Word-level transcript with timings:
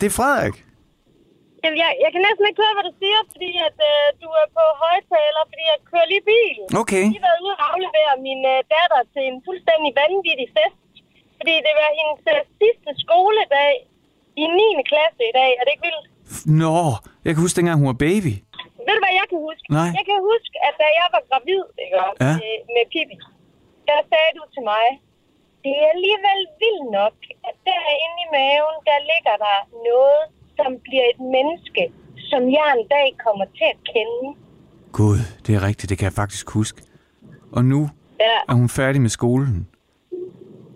det 0.00 0.06
er 0.10 0.16
Frederik. 0.20 0.56
Jamen, 1.62 1.78
jeg, 1.84 1.90
jeg 2.04 2.10
kan 2.14 2.22
næsten 2.26 2.44
ikke 2.48 2.60
høre, 2.64 2.74
hvad 2.76 2.86
du 2.90 2.94
siger, 3.02 3.20
fordi 3.32 3.50
at, 3.68 3.78
øh, 3.90 4.06
du 4.22 4.28
er 4.42 4.46
på 4.58 4.64
højtaler, 4.84 5.42
fordi 5.50 5.62
jeg 5.72 5.78
kører 5.90 6.06
lige 6.12 6.24
bil. 6.32 6.56
Okay. 6.82 7.04
Jeg 7.14 7.20
har 7.20 7.26
været 7.28 7.40
ude 7.46 7.54
og 7.58 7.62
aflevere 7.70 8.12
min 8.26 8.40
øh, 8.52 8.58
datter 8.74 9.00
til 9.14 9.22
en 9.30 9.38
fuldstændig 9.46 9.90
vanvittig 10.02 10.48
fest. 10.56 10.78
Fordi 11.38 11.54
det 11.66 11.74
var 11.80 11.88
hendes 11.98 12.20
øh, 12.34 12.40
sidste 12.60 12.90
skoledag 13.04 13.72
i 14.42 14.44
9. 14.58 14.90
klasse 14.90 15.22
i 15.30 15.34
dag. 15.40 15.50
Er 15.58 15.62
det 15.64 15.72
ikke 15.74 15.86
vildt? 15.88 16.06
Nå, 16.62 16.78
jeg 17.24 17.30
kan 17.32 17.40
huske 17.44 17.56
dengang, 17.58 17.78
hun 17.82 17.90
var 17.92 17.98
baby. 18.08 18.32
Ved 18.86 18.94
du, 18.96 19.00
hvad 19.06 19.14
jeg 19.20 19.26
kan 19.32 19.38
huske? 19.48 19.64
Nej. 19.78 19.88
Jeg 19.98 20.04
kan 20.10 20.18
huske, 20.30 20.54
at 20.66 20.74
da 20.82 20.86
jeg 21.00 21.06
var 21.14 21.22
gravid 21.30 21.62
ikke, 21.84 21.96
Ja. 22.26 22.32
med, 22.42 22.54
med 22.74 22.84
Pippi, 22.92 23.16
der 23.88 23.98
sagde 24.10 24.30
du 24.38 24.42
til 24.54 24.62
mig, 24.72 24.84
det 25.64 25.72
er 25.82 25.86
alligevel 25.94 26.40
vildt 26.62 26.86
nok, 26.98 27.16
at 27.48 27.54
derinde 27.70 28.18
i 28.26 28.28
maven, 28.36 28.76
der 28.88 28.98
ligger 29.10 29.34
der 29.46 29.58
noget, 29.90 30.22
som 30.58 30.70
bliver 30.86 31.06
et 31.12 31.20
menneske, 31.36 31.82
som 32.30 32.42
jeg 32.56 32.66
en 32.78 32.86
dag 32.96 33.06
kommer 33.26 33.46
til 33.58 33.66
at 33.74 33.80
kende. 33.92 34.20
Gud, 34.98 35.18
det 35.44 35.52
er 35.58 35.62
rigtigt, 35.68 35.88
det 35.90 35.96
kan 35.98 36.08
jeg 36.10 36.16
faktisk 36.22 36.44
huske. 36.58 36.80
Og 37.56 37.62
nu 37.72 37.80
Ja, 38.26 38.36
er 38.50 38.56
hun 38.62 38.68
færdig 38.80 39.00
med 39.06 39.12
skolen. 39.18 39.56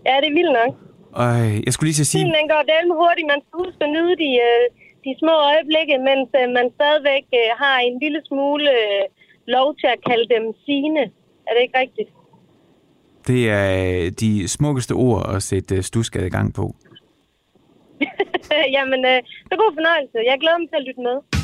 ja 0.09 0.15
det 0.23 0.29
er 0.33 0.37
vildt 0.41 0.55
nok. 0.63 0.73
Og 1.23 1.31
jeg 1.67 1.73
skulle 1.73 1.89
lige 1.89 1.99
til 2.01 2.07
at 2.09 2.13
sige, 2.13 2.21
Tiden 2.23 2.35
den 2.39 2.47
går 2.55 2.63
dem 2.75 2.85
hurtigt. 3.01 3.27
Man 3.35 3.41
skal 3.45 3.57
huske 3.65 3.81
at 3.87 3.91
nyde 3.97 4.15
de, 4.25 4.31
øh, 4.49 4.65
de 5.05 5.11
små 5.23 5.35
øjeblikke, 5.51 5.95
mens 6.09 6.29
øh, 6.41 6.47
man 6.59 6.67
stadigvæk 6.79 7.25
øh, 7.41 7.49
har 7.63 7.77
en 7.89 7.97
lille 8.05 8.21
smule 8.31 8.71
lov 9.57 9.69
til 9.81 9.89
at 9.95 10.01
kalde 10.09 10.27
dem 10.35 10.45
sine. 10.67 11.03
Er 11.47 11.53
det 11.55 11.63
ikke 11.67 11.79
rigtigt? 11.85 12.11
Det 13.27 13.51
er 13.51 14.05
øh, 14.05 14.13
de 14.13 14.49
smukkeste 14.49 14.93
ord 14.93 15.35
at 15.35 15.43
sætte 15.43 15.77
øh, 15.77 15.83
stuskade 15.83 16.27
i 16.27 16.31
gang 16.31 16.55
på. 16.55 16.75
Jamen, 18.77 19.05
øh, 19.05 19.23
så 19.49 19.55
god 19.57 19.75
fornøjelse. 19.75 20.19
Jeg 20.31 20.37
glæder 20.41 20.59
mig 20.59 20.69
til 20.69 20.77
at 20.77 20.87
lytte 20.89 21.01
med. 21.01 21.44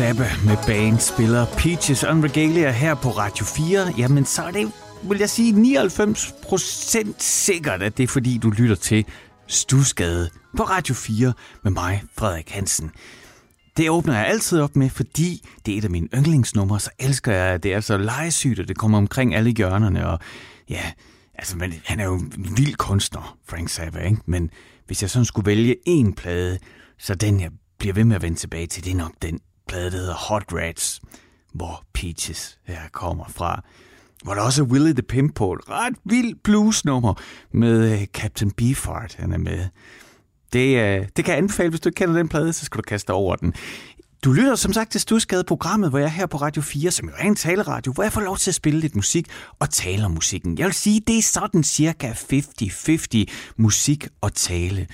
Zappa 0.00 0.30
med 0.44 0.56
band 0.66 0.98
spiller 0.98 1.46
Peaches 1.46 2.04
on 2.04 2.24
Regalia 2.24 2.70
her 2.70 2.94
på 2.94 3.08
Radio 3.08 3.44
4, 3.44 3.94
jamen 3.98 4.24
så 4.24 4.42
er 4.42 4.50
det, 4.50 4.72
vil 5.02 5.18
jeg 5.18 5.30
sige, 5.30 5.52
99% 5.52 7.14
sikkert, 7.18 7.82
at 7.82 7.96
det 7.96 8.02
er 8.02 8.08
fordi, 8.08 8.38
du 8.38 8.50
lytter 8.50 8.76
til 8.76 9.06
Stusgade 9.46 10.30
på 10.56 10.62
Radio 10.62 10.94
4 10.94 11.32
med 11.64 11.72
mig, 11.72 12.02
Frederik 12.18 12.50
Hansen. 12.50 12.90
Det 13.76 13.90
åbner 13.90 14.14
jeg 14.14 14.26
altid 14.26 14.60
op 14.60 14.76
med, 14.76 14.90
fordi 14.90 15.48
det 15.66 15.74
er 15.74 15.78
et 15.78 15.84
af 15.84 15.90
mine 15.90 16.08
yndlingsnumre, 16.14 16.80
så 16.80 16.90
elsker 16.98 17.32
jeg, 17.32 17.54
at 17.54 17.62
det 17.62 17.74
er 17.74 17.80
så 17.80 17.98
legesygt, 17.98 18.60
og 18.60 18.68
det 18.68 18.78
kommer 18.78 18.98
omkring 18.98 19.34
alle 19.34 19.50
hjørnerne, 19.50 20.08
og 20.08 20.18
ja, 20.68 20.92
altså, 21.34 21.56
men, 21.56 21.74
han 21.84 22.00
er 22.00 22.04
jo 22.04 22.14
en 22.14 22.52
vild 22.56 22.74
kunstner, 22.74 23.38
Frank 23.48 23.68
Zappa, 23.68 23.98
ikke? 23.98 24.20
Men 24.26 24.50
hvis 24.86 25.02
jeg 25.02 25.10
sådan 25.10 25.24
skulle 25.24 25.46
vælge 25.46 25.76
en 25.86 26.12
plade, 26.12 26.58
så 26.98 27.14
den, 27.14 27.40
jeg 27.40 27.50
bliver 27.78 27.94
ved 27.94 28.04
med 28.04 28.16
at 28.16 28.22
vende 28.22 28.38
tilbage 28.38 28.66
til, 28.66 28.84
det 28.84 28.90
er 28.90 28.96
nok 28.96 29.12
den 29.22 29.40
plade, 29.70 29.90
der 29.90 29.96
hedder 29.96 30.14
Hot 30.14 30.44
Rats, 30.52 31.00
hvor 31.54 31.84
Peaches 31.94 32.58
her 32.66 32.80
kommer 32.92 33.24
fra. 33.28 33.64
Hvor 34.24 34.34
der 34.34 34.42
også 34.42 34.62
er 34.62 34.66
Willie 34.66 34.92
the 34.92 35.02
Pimp 35.02 35.34
på 35.34 35.52
et 35.52 35.60
ret 35.68 35.94
vildt 36.04 36.42
bluesnummer 36.42 37.14
med 37.52 37.92
øh, 37.92 38.06
Captain 38.06 38.50
Beefheart, 38.50 39.14
han 39.14 39.32
er 39.32 39.38
med. 39.38 39.68
Det, 40.52 40.76
øh, 40.76 41.08
det 41.16 41.24
kan 41.24 41.32
jeg 41.32 41.38
anbefale, 41.38 41.68
hvis 41.68 41.80
du 41.80 41.88
ikke 41.88 41.96
kender 41.96 42.14
den 42.14 42.28
plade, 42.28 42.52
så 42.52 42.64
skal 42.64 42.78
du 42.78 42.82
kaste 42.82 43.10
over 43.10 43.36
den. 43.36 43.54
Du 44.24 44.32
lytter 44.32 44.54
som 44.54 44.72
sagt 44.72 44.92
til 44.92 45.00
Stusgade-programmet, 45.00 45.90
hvor 45.90 45.98
jeg 45.98 46.06
er 46.06 46.10
her 46.10 46.26
på 46.26 46.36
Radio 46.36 46.62
4, 46.62 46.90
som 46.90 47.08
jo 47.08 47.14
er 47.18 47.26
en 47.26 47.36
taleradio, 47.36 47.92
hvor 47.92 48.02
jeg 48.02 48.12
får 48.12 48.20
lov 48.20 48.36
til 48.36 48.50
at 48.50 48.54
spille 48.54 48.80
lidt 48.80 48.96
musik 48.96 49.26
og 49.58 49.70
tale 49.70 50.04
om 50.04 50.10
musikken. 50.10 50.58
Jeg 50.58 50.66
vil 50.66 50.74
sige, 50.74 51.00
det 51.06 51.18
er 51.18 51.22
sådan 51.22 51.64
cirka 51.64 52.12
50-50 52.12 53.24
musik 53.56 54.08
og 54.20 54.34
tale. 54.34 54.86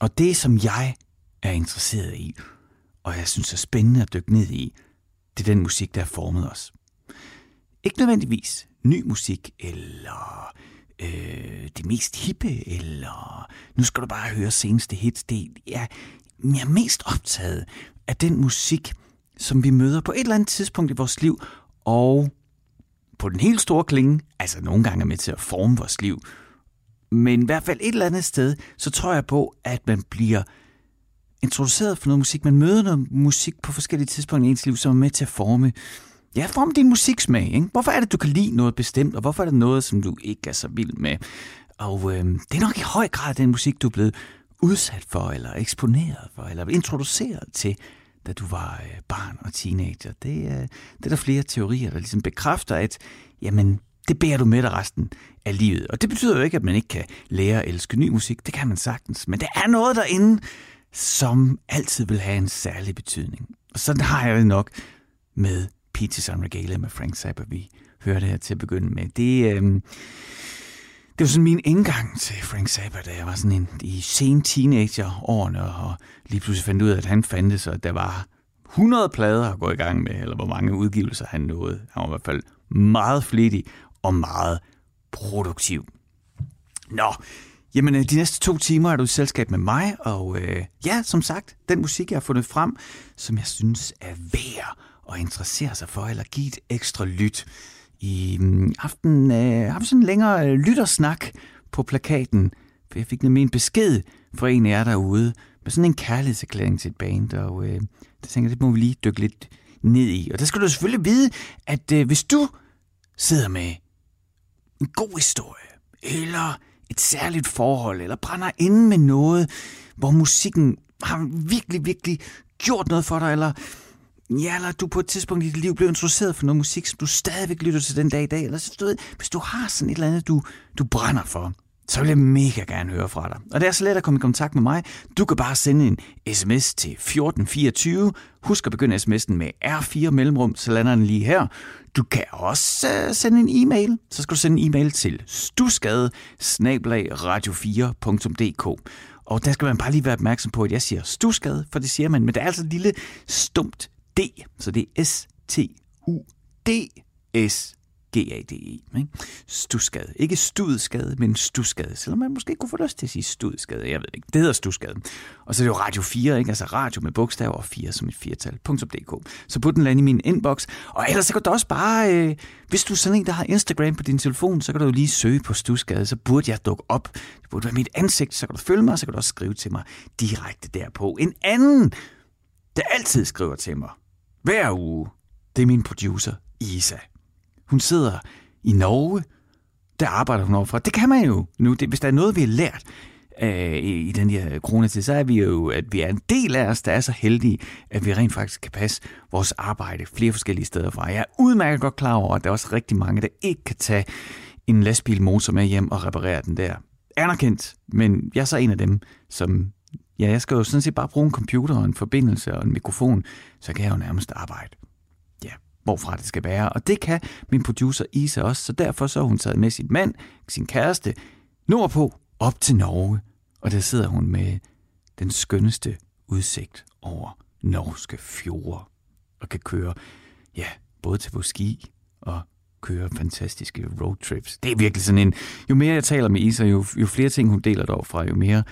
Og 0.00 0.18
det, 0.18 0.36
som 0.36 0.58
jeg 0.62 0.94
er 1.42 1.50
interesseret 1.50 2.14
i, 2.14 2.34
og 3.06 3.16
jeg 3.16 3.28
synes 3.28 3.52
er 3.52 3.56
spændende 3.56 4.02
at 4.02 4.12
dykke 4.12 4.32
ned 4.32 4.50
i, 4.50 4.74
det 5.38 5.48
er 5.48 5.54
den 5.54 5.62
musik, 5.62 5.94
der 5.94 6.00
har 6.00 6.06
formet 6.06 6.50
os. 6.50 6.72
Ikke 7.82 7.98
nødvendigvis 7.98 8.68
ny 8.84 9.02
musik, 9.02 9.50
eller 9.60 10.52
øh, 11.02 11.68
det 11.76 11.86
mest 11.86 12.16
hippe, 12.16 12.68
eller 12.68 13.46
nu 13.76 13.84
skal 13.84 14.00
du 14.00 14.06
bare 14.06 14.28
høre 14.28 14.50
seneste 14.50 14.96
hits. 14.96 15.24
Det 15.24 15.50
er, 15.72 15.86
jeg 16.44 16.60
er 16.60 16.68
mest 16.68 17.02
optaget 17.06 17.64
af 18.06 18.16
den 18.16 18.40
musik, 18.40 18.92
som 19.38 19.64
vi 19.64 19.70
møder 19.70 20.00
på 20.00 20.12
et 20.12 20.20
eller 20.20 20.34
andet 20.34 20.48
tidspunkt 20.48 20.90
i 20.90 20.94
vores 20.94 21.22
liv, 21.22 21.42
og 21.84 22.30
på 23.18 23.28
den 23.28 23.40
helt 23.40 23.60
store 23.60 23.84
klinge, 23.84 24.20
altså 24.38 24.60
nogle 24.60 24.84
gange 24.84 25.02
er 25.02 25.06
med 25.06 25.16
til 25.16 25.32
at 25.32 25.40
forme 25.40 25.76
vores 25.76 26.00
liv, 26.00 26.20
men 27.10 27.42
i 27.42 27.46
hvert 27.46 27.62
fald 27.62 27.78
et 27.80 27.88
eller 27.88 28.06
andet 28.06 28.24
sted, 28.24 28.56
så 28.76 28.90
tror 28.90 29.14
jeg 29.14 29.26
på, 29.26 29.56
at 29.64 29.86
man 29.86 30.02
bliver 30.02 30.42
introduceret 31.42 31.98
for 31.98 32.08
noget 32.08 32.18
musik. 32.18 32.44
Man 32.44 32.56
møder 32.56 32.82
noget 32.82 33.10
musik 33.10 33.62
på 33.62 33.72
forskellige 33.72 34.06
tidspunkter 34.06 34.46
i 34.46 34.50
ens 34.50 34.66
liv, 34.66 34.76
som 34.76 34.90
er 34.90 34.94
med 34.94 35.10
til 35.10 35.24
at 35.24 35.28
forme 35.28 35.72
Ja, 36.36 36.46
form 36.46 36.74
din 36.74 36.88
musiksmag. 36.88 37.54
Ikke? 37.54 37.68
Hvorfor 37.72 37.90
er 37.90 38.00
det, 38.00 38.12
du 38.12 38.16
kan 38.16 38.30
lide 38.30 38.56
noget 38.56 38.74
bestemt, 38.74 39.14
og 39.14 39.20
hvorfor 39.20 39.42
er 39.42 39.44
det 39.44 39.54
noget, 39.54 39.84
som 39.84 40.02
du 40.02 40.16
ikke 40.22 40.48
er 40.48 40.52
så 40.52 40.68
vild 40.68 40.92
med? 40.92 41.16
Og 41.78 42.14
øh, 42.14 42.24
det 42.24 42.56
er 42.56 42.60
nok 42.60 42.78
i 42.78 42.82
høj 42.82 43.08
grad 43.08 43.34
den 43.34 43.50
musik, 43.50 43.82
du 43.82 43.86
er 43.86 43.90
blevet 43.90 44.14
udsat 44.62 45.04
for, 45.08 45.30
eller 45.30 45.52
eksponeret 45.56 46.28
for, 46.34 46.42
eller 46.42 46.68
introduceret 46.68 47.44
til, 47.52 47.76
da 48.26 48.32
du 48.32 48.46
var 48.46 48.80
øh, 48.84 49.00
barn 49.08 49.38
og 49.40 49.52
teenager. 49.52 50.12
Det, 50.22 50.36
øh, 50.36 50.62
det 50.96 51.04
er 51.04 51.08
der 51.08 51.16
flere 51.16 51.42
teorier, 51.42 51.90
der 51.90 51.98
ligesom 51.98 52.22
bekræfter, 52.22 52.76
at 52.76 52.98
jamen, 53.42 53.80
det 54.08 54.18
bærer 54.18 54.38
du 54.38 54.44
med 54.44 54.62
dig 54.62 54.72
resten 54.72 55.10
af 55.44 55.58
livet. 55.58 55.86
Og 55.86 56.00
det 56.00 56.10
betyder 56.10 56.36
jo 56.36 56.42
ikke, 56.42 56.56
at 56.56 56.62
man 56.62 56.74
ikke 56.74 56.88
kan 56.88 57.04
lære 57.28 57.62
at 57.62 57.68
elske 57.68 57.96
ny 57.96 58.08
musik. 58.08 58.46
Det 58.46 58.54
kan 58.54 58.68
man 58.68 58.76
sagtens. 58.76 59.28
Men 59.28 59.40
der 59.40 59.46
er 59.54 59.66
noget 59.66 59.96
derinde, 59.96 60.42
som 60.96 61.58
altid 61.68 62.06
vil 62.06 62.20
have 62.20 62.36
en 62.36 62.48
særlig 62.48 62.94
betydning. 62.94 63.48
Og 63.74 63.80
sådan 63.80 64.00
har 64.00 64.26
jeg 64.26 64.36
det 64.36 64.46
nok 64.46 64.70
med 65.34 65.66
Peaches 65.94 66.28
on 66.28 66.40
med 66.40 66.88
Frank 66.88 67.16
Zappa, 67.16 67.42
vi 67.48 67.68
hørte 68.00 68.26
her 68.26 68.36
til 68.36 68.54
at 68.54 68.58
begynde 68.58 68.94
med. 68.94 69.08
Det, 69.08 69.54
øh, 69.54 69.62
det 71.18 71.20
var 71.20 71.26
sådan 71.26 71.44
min 71.44 71.60
indgang 71.64 72.20
til 72.20 72.42
Frank 72.42 72.68
Zappa, 72.68 72.98
da 73.06 73.16
jeg 73.18 73.26
var 73.26 73.34
sådan 73.34 73.52
en, 73.52 73.68
i 73.82 74.00
sen 74.00 74.42
teenagerårene, 74.42 75.74
og 75.74 75.94
lige 76.26 76.40
pludselig 76.40 76.64
fandt 76.64 76.82
ud 76.82 76.88
af, 76.88 76.96
at 76.96 77.04
han 77.04 77.24
fandtes, 77.24 77.66
og 77.66 77.74
at 77.74 77.82
der 77.82 77.92
var 77.92 78.26
100 78.68 79.08
plader 79.08 79.52
at 79.52 79.60
gå 79.60 79.70
i 79.70 79.76
gang 79.76 80.02
med, 80.02 80.14
eller 80.14 80.36
hvor 80.36 80.46
mange 80.46 80.74
udgivelser 80.74 81.26
han 81.28 81.40
nåede. 81.40 81.80
Han 81.90 82.00
var 82.00 82.06
i 82.06 82.10
hvert 82.10 82.24
fald 82.24 82.42
meget 82.68 83.24
flittig 83.24 83.64
og 84.02 84.14
meget 84.14 84.58
produktiv. 85.10 85.86
Nå, 86.90 87.14
Jamen, 87.76 87.94
øh, 87.94 88.04
de 88.04 88.16
næste 88.16 88.40
to 88.40 88.58
timer 88.58 88.90
er 88.90 88.96
du 88.96 89.02
i 89.02 89.06
selskab 89.06 89.50
med 89.50 89.58
mig, 89.58 89.96
og 90.00 90.38
øh, 90.40 90.64
ja, 90.86 91.02
som 91.02 91.22
sagt, 91.22 91.56
den 91.68 91.80
musik, 91.80 92.10
jeg 92.10 92.16
har 92.16 92.20
fundet 92.20 92.44
frem, 92.44 92.76
som 93.16 93.36
jeg 93.38 93.46
synes 93.46 93.94
er 94.00 94.14
værd 94.32 94.78
at 95.12 95.20
interessere 95.20 95.74
sig 95.74 95.88
for, 95.88 96.06
eller 96.06 96.22
give 96.24 96.46
et 96.46 96.58
ekstra 96.68 97.04
lyt. 97.04 97.46
I 98.00 98.36
mm, 98.40 98.74
aften 98.78 99.30
øh, 99.30 99.72
har 99.72 99.80
vi 99.80 99.86
sådan 99.86 99.98
en 99.98 100.06
længere 100.06 100.48
øh, 100.48 100.54
lyttersnak 100.54 101.26
på 101.72 101.82
plakaten, 101.82 102.50
for 102.92 102.98
jeg 102.98 103.06
fik 103.06 103.22
nemlig 103.22 103.42
en 103.42 103.50
besked 103.50 104.02
fra 104.34 104.48
en 104.48 104.66
af 104.66 104.70
jer 104.70 104.84
derude, 104.84 105.32
med 105.64 105.70
sådan 105.70 105.84
en 105.84 105.94
kærlighedserklæring 105.94 106.80
til 106.80 106.90
et 106.90 106.96
band, 106.96 107.32
og 107.32 107.66
øh, 107.66 107.80
det 108.22 108.28
tænker 108.28 108.50
jeg, 108.50 108.56
det 108.58 108.66
må 108.66 108.70
vi 108.70 108.78
lige 108.78 108.96
dykke 109.04 109.20
lidt 109.20 109.48
ned 109.82 110.08
i. 110.08 110.30
Og 110.32 110.38
der 110.38 110.44
skal 110.44 110.60
du 110.60 110.68
selvfølgelig 110.68 111.04
vide, 111.04 111.30
at 111.66 111.92
øh, 111.92 112.06
hvis 112.06 112.24
du 112.24 112.48
sidder 113.16 113.48
med 113.48 113.74
en 114.80 114.86
god 114.86 115.16
historie, 115.16 115.68
eller 116.02 116.58
et 116.90 117.00
særligt 117.00 117.46
forhold, 117.46 118.00
eller 118.00 118.16
brænder 118.16 118.50
inde 118.58 118.88
med 118.88 118.98
noget, 118.98 119.50
hvor 119.96 120.10
musikken 120.10 120.76
har 121.02 121.28
virkelig, 121.48 121.84
virkelig 121.84 122.20
gjort 122.58 122.88
noget 122.88 123.04
for 123.04 123.18
dig, 123.18 123.32
eller, 123.32 123.52
ja, 124.30 124.54
eller 124.56 124.72
du 124.72 124.86
på 124.86 125.00
et 125.00 125.06
tidspunkt 125.06 125.44
i 125.44 125.46
dit 125.46 125.56
liv 125.56 125.74
blev 125.74 125.88
introduceret 125.88 126.36
for 126.36 126.46
noget 126.46 126.56
musik, 126.56 126.86
som 126.86 126.96
du 126.96 127.06
stadigvæk 127.06 127.62
lytter 127.62 127.80
til 127.80 127.96
den 127.96 128.08
dag 128.08 128.22
i 128.22 128.26
dag, 128.26 128.44
eller 128.44 128.58
så, 128.58 128.76
du 128.80 128.84
ved, 128.84 128.96
hvis 129.16 129.28
du 129.28 129.38
har 129.38 129.68
sådan 129.68 129.90
et 129.90 129.94
eller 129.94 130.06
andet, 130.06 130.28
du, 130.28 130.42
du 130.78 130.84
brænder 130.84 131.24
for, 131.24 131.52
så 131.88 132.00
vil 132.00 132.08
jeg 132.08 132.18
mega 132.18 132.64
gerne 132.68 132.90
høre 132.90 133.08
fra 133.08 133.28
dig. 133.28 133.38
Og 133.52 133.60
det 133.60 133.66
er 133.66 133.72
så 133.72 133.84
let 133.84 133.96
at 133.96 134.02
komme 134.02 134.18
i 134.18 134.20
kontakt 134.20 134.54
med 134.54 134.62
mig. 134.62 134.84
Du 135.18 135.24
kan 135.24 135.36
bare 135.36 135.56
sende 135.56 135.86
en 135.86 135.98
sms 136.34 136.74
til 136.74 136.92
1424. 136.92 138.12
Husk 138.42 138.66
at 138.66 138.70
begynde 138.70 138.96
sms'en 138.96 139.32
med 139.32 139.50
R4 139.64 140.10
mellemrum, 140.10 140.56
så 140.56 140.72
lander 140.72 140.94
den 140.94 141.06
lige 141.06 141.24
her. 141.24 141.46
Du 141.96 142.02
kan 142.02 142.24
også 142.30 142.92
øh, 142.92 143.14
sende 143.14 143.40
en 143.40 143.48
e-mail. 143.50 143.98
Så 144.10 144.22
skal 144.22 144.34
du 144.34 144.40
sende 144.40 144.62
en 144.62 144.68
e-mail 144.68 144.90
til 144.90 145.22
stusgade 145.26 146.10
radio4.dk. 146.40 148.66
Og 149.24 149.44
der 149.44 149.52
skal 149.52 149.66
man 149.66 149.76
bare 149.76 149.90
lige 149.90 150.04
være 150.04 150.14
opmærksom 150.14 150.50
på, 150.50 150.62
at 150.62 150.72
jeg 150.72 150.82
siger 150.82 151.02
stusgade, 151.02 151.66
for 151.72 151.78
det 151.78 151.90
siger 151.90 152.08
man, 152.08 152.24
men 152.24 152.34
der 152.34 152.40
er 152.40 152.46
altså 152.46 152.62
et 152.62 152.72
lille 152.72 152.92
stumt 153.26 153.90
D, 154.16 154.20
så 154.58 154.70
det 154.70 154.86
er 154.96 155.04
S-T-U-D-S 155.04 155.66
G-A-D-E. 158.16 158.98
Ikke? 158.98 159.08
Stusgade. 159.46 160.12
Ikke 160.16 160.36
studskade, 160.36 161.16
men 161.18 161.36
stusgade. 161.36 161.96
Selvom 161.96 162.18
man 162.18 162.34
måske 162.34 162.56
kunne 162.60 162.70
få 162.70 162.76
lyst 162.82 162.98
til 162.98 163.06
at 163.06 163.10
sige 163.10 163.22
studskade. 163.22 163.90
Jeg 163.90 164.00
ved 164.00 164.08
ikke. 164.14 164.26
Det 164.32 164.40
hedder 164.40 164.52
stusgade. 164.52 164.94
Og 165.46 165.54
så 165.54 165.62
er 165.62 165.64
det 165.64 165.68
jo 165.68 165.78
Radio 165.78 166.02
4, 166.02 166.38
ikke? 166.38 166.48
altså 166.48 166.64
radio 166.64 167.02
med 167.02 167.12
bogstaver 167.12 167.52
og 167.52 167.64
4 167.64 167.92
som 167.92 168.08
et 168.08 168.14
firtal. 168.14 168.58
.dk. 168.66 169.28
Så 169.48 169.60
put 169.60 169.74
den 169.74 169.84
land 169.84 170.00
i 170.00 170.02
min 170.02 170.20
inbox. 170.24 170.66
Og 170.88 171.06
ellers 171.08 171.26
så 171.26 171.32
kan 171.32 171.42
du 171.42 171.50
også 171.50 171.66
bare, 171.66 172.14
øh, 172.14 172.36
hvis 172.68 172.84
du 172.84 172.92
er 172.92 172.96
sådan 172.96 173.18
en, 173.18 173.26
der 173.26 173.32
har 173.32 173.44
Instagram 173.44 173.94
på 173.94 174.02
din 174.02 174.18
telefon, 174.18 174.60
så 174.60 174.72
kan 174.72 174.80
du 174.80 174.86
jo 174.86 174.92
lige 174.92 175.08
søge 175.08 175.40
på 175.40 175.54
stusgade, 175.54 176.06
Så 176.06 176.16
burde 176.16 176.50
jeg 176.50 176.64
dukke 176.66 176.82
op. 176.88 177.08
Det 177.14 177.50
burde 177.50 177.64
være 177.64 177.74
mit 177.74 177.88
ansigt. 177.94 178.34
Så 178.34 178.46
kan 178.46 178.56
du 178.56 178.62
følge 178.62 178.82
mig, 178.82 178.92
og 178.92 178.98
så 178.98 179.06
kan 179.06 179.12
du 179.12 179.16
også 179.16 179.28
skrive 179.28 179.54
til 179.54 179.72
mig 179.72 179.82
direkte 180.20 180.68
derpå. 180.68 181.16
En 181.20 181.34
anden, 181.42 181.92
der 182.76 182.82
altid 182.90 183.24
skriver 183.24 183.56
til 183.56 183.76
mig 183.76 183.90
hver 184.42 184.78
uge, 184.78 185.08
det 185.56 185.62
er 185.62 185.66
min 185.66 185.82
producer, 185.82 186.32
Isa. 186.60 186.96
Hun 187.66 187.80
sidder 187.80 188.18
i 188.64 188.72
Norge. 188.72 189.22
Der 190.00 190.08
arbejder 190.08 190.44
hun 190.44 190.54
overfor. 190.54 190.78
Det 190.78 190.92
kan 190.92 191.08
man 191.08 191.24
jo 191.24 191.46
nu. 191.58 191.74
Det, 191.74 191.88
hvis 191.88 192.00
der 192.00 192.08
er 192.08 192.12
noget, 192.12 192.36
vi 192.36 192.40
har 192.40 192.48
lært 192.48 192.82
øh, 193.42 193.76
i, 193.84 194.12
den 194.12 194.30
her 194.30 194.58
coronatid, 194.58 195.02
så 195.02 195.12
er 195.12 195.24
vi 195.24 195.42
jo, 195.42 195.68
at 195.68 195.84
vi 195.92 196.00
er 196.00 196.08
en 196.08 196.20
del 196.28 196.56
af 196.56 196.66
os, 196.66 196.82
der 196.82 196.92
er 196.92 197.00
så 197.00 197.12
heldige, 197.12 197.58
at 197.90 198.06
vi 198.06 198.14
rent 198.14 198.32
faktisk 198.32 198.60
kan 198.60 198.72
passe 198.72 199.02
vores 199.32 199.52
arbejde 199.52 200.06
flere 200.06 200.32
forskellige 200.32 200.64
steder 200.64 200.90
fra. 200.90 201.06
Jeg 201.06 201.18
er 201.18 201.24
udmærket 201.38 201.80
godt 201.80 201.96
klar 201.96 202.14
over, 202.14 202.34
at 202.34 202.44
der 202.44 202.50
er 202.50 202.52
også 202.52 202.68
rigtig 202.72 202.96
mange, 202.96 203.22
der 203.22 203.28
ikke 203.42 203.64
kan 203.64 203.76
tage 203.76 204.04
en 204.66 204.82
lastbilmotor 204.82 205.52
med 205.52 205.64
hjem 205.64 205.90
og 205.90 206.04
reparere 206.04 206.42
den 206.42 206.56
der. 206.56 206.74
Anerkendt, 207.16 207.74
men 207.92 208.30
jeg 208.34 208.40
er 208.40 208.44
så 208.44 208.56
en 208.56 208.70
af 208.70 208.78
dem, 208.78 209.00
som 209.30 209.72
Ja, 210.18 210.30
jeg 210.30 210.40
skal 210.40 210.54
jo 210.54 210.64
sådan 210.64 210.82
set 210.82 210.94
bare 210.94 211.08
bruge 211.08 211.26
en 211.26 211.32
computer 211.32 211.76
og 211.76 211.84
en 211.84 211.94
forbindelse 211.94 212.54
og 212.54 212.64
en 212.64 212.72
mikrofon, 212.72 213.24
så 213.60 213.72
kan 213.72 213.84
jeg 213.84 213.92
jo 213.92 213.96
nærmest 213.96 214.32
arbejde 214.36 214.76
hvorfra 215.86 216.16
det 216.16 216.24
skal 216.24 216.44
være. 216.44 216.68
Og 216.68 216.86
det 216.86 217.00
kan 217.00 217.20
min 217.52 217.62
producer 217.62 218.04
Isa 218.12 218.42
også, 218.42 218.62
så 218.62 218.72
derfor 218.72 219.06
så 219.06 219.22
hun 219.22 219.38
taget 219.38 219.58
med 219.58 219.70
sin 219.70 219.86
mand, 219.90 220.14
sin 220.48 220.66
kæreste, 220.66 221.14
nordpå 221.68 222.14
op 222.38 222.60
til 222.60 222.76
Norge. 222.76 223.20
Og 223.60 223.70
der 223.70 223.80
sidder 223.80 224.06
hun 224.06 224.26
med 224.26 224.58
den 225.18 225.30
skønneste 225.30 225.96
udsigt 226.28 226.84
over 227.02 227.38
norske 227.62 228.18
fjorde 228.18 228.84
og 229.40 229.48
kan 229.48 229.60
køre, 229.60 229.94
ja, 230.56 230.66
både 231.02 231.18
til 231.18 231.30
på 231.30 231.42
ski 231.42 231.90
og 232.20 232.40
køre 232.80 233.10
fantastiske 233.16 233.88
roadtrips. 234.00 234.58
Det 234.58 234.72
er 234.72 234.76
virkelig 234.76 235.04
sådan 235.04 235.18
en, 235.18 235.34
jo 235.70 235.74
mere 235.74 235.94
jeg 235.94 236.04
taler 236.04 236.28
med 236.28 236.40
Isa, 236.40 236.64
jo, 236.64 236.84
jo 236.96 237.06
flere 237.06 237.28
ting 237.28 237.48
hun 237.48 237.60
deler 237.60 237.86
derfra, 237.86 238.24
jo 238.24 238.34
mere 238.34 238.62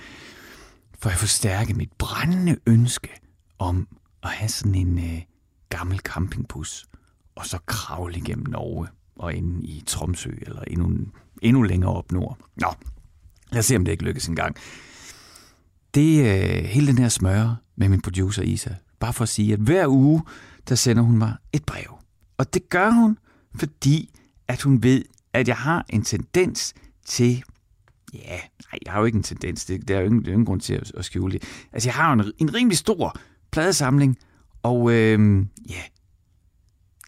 får 0.99 1.09
jeg 1.09 1.19
forstærke 1.19 1.73
mit 1.73 1.91
brændende 1.97 2.57
ønske 2.67 3.09
om 3.59 3.87
at 4.23 4.29
have 4.29 4.49
sådan 4.49 4.75
en 4.75 4.97
øh, 4.97 5.21
gammel 5.69 5.99
campingbus, 5.99 6.85
og 7.35 7.45
så 7.45 7.57
kravle 7.65 8.17
igennem 8.17 8.45
Norge 8.47 8.87
og 9.15 9.33
ind 9.33 9.63
i 9.63 9.83
Tromsø, 9.87 10.31
eller 10.41 10.61
endnu, 10.61 10.91
endnu 11.41 11.61
længere 11.61 11.93
op 11.93 12.11
nord. 12.11 12.37
Nå, 12.55 12.67
lad 13.51 13.59
os 13.59 13.65
se, 13.65 13.75
om 13.75 13.85
det 13.85 13.91
ikke 13.91 14.03
lykkes 14.03 14.27
engang. 14.27 14.55
Det 15.93 16.29
er 16.29 16.57
øh, 16.57 16.63
hele 16.63 16.87
den 16.87 16.97
her 16.97 17.09
smøre 17.09 17.57
med 17.75 17.89
min 17.89 18.01
producer 18.01 18.43
Isa. 18.43 18.69
Bare 18.99 19.13
for 19.13 19.23
at 19.23 19.29
sige, 19.29 19.53
at 19.53 19.59
hver 19.59 19.87
uge, 19.87 20.23
der 20.69 20.75
sender 20.75 21.03
hun 21.03 21.17
mig 21.17 21.35
et 21.53 21.65
brev. 21.65 21.97
Og 22.37 22.53
det 22.53 22.69
gør 22.69 22.89
hun, 22.89 23.17
fordi 23.55 24.09
at 24.47 24.61
hun 24.61 24.83
ved, 24.83 25.03
at 25.33 25.47
jeg 25.47 25.57
har 25.57 25.85
en 25.89 26.03
tendens 26.03 26.73
til 27.05 27.43
Ja, 28.13 28.39
nej, 28.71 28.79
jeg 28.85 28.93
har 28.93 28.99
jo 28.99 29.05
ikke 29.05 29.15
en 29.15 29.23
tendens. 29.23 29.65
Det, 29.65 29.87
det 29.87 29.95
er 29.95 29.99
jo 29.99 30.05
ingen, 30.05 30.25
ingen 30.25 30.45
grund 30.45 30.61
til 30.61 30.73
at, 30.73 30.91
at 30.97 31.05
skjule 31.05 31.33
det. 31.33 31.43
Altså, 31.73 31.89
jeg 31.89 31.93
har 31.93 32.13
en, 32.13 32.31
en 32.37 32.53
rimelig 32.53 32.77
stor 32.77 33.15
pladesamling, 33.51 34.17
og 34.63 34.91
øh, 34.91 35.45
ja, 35.69 35.81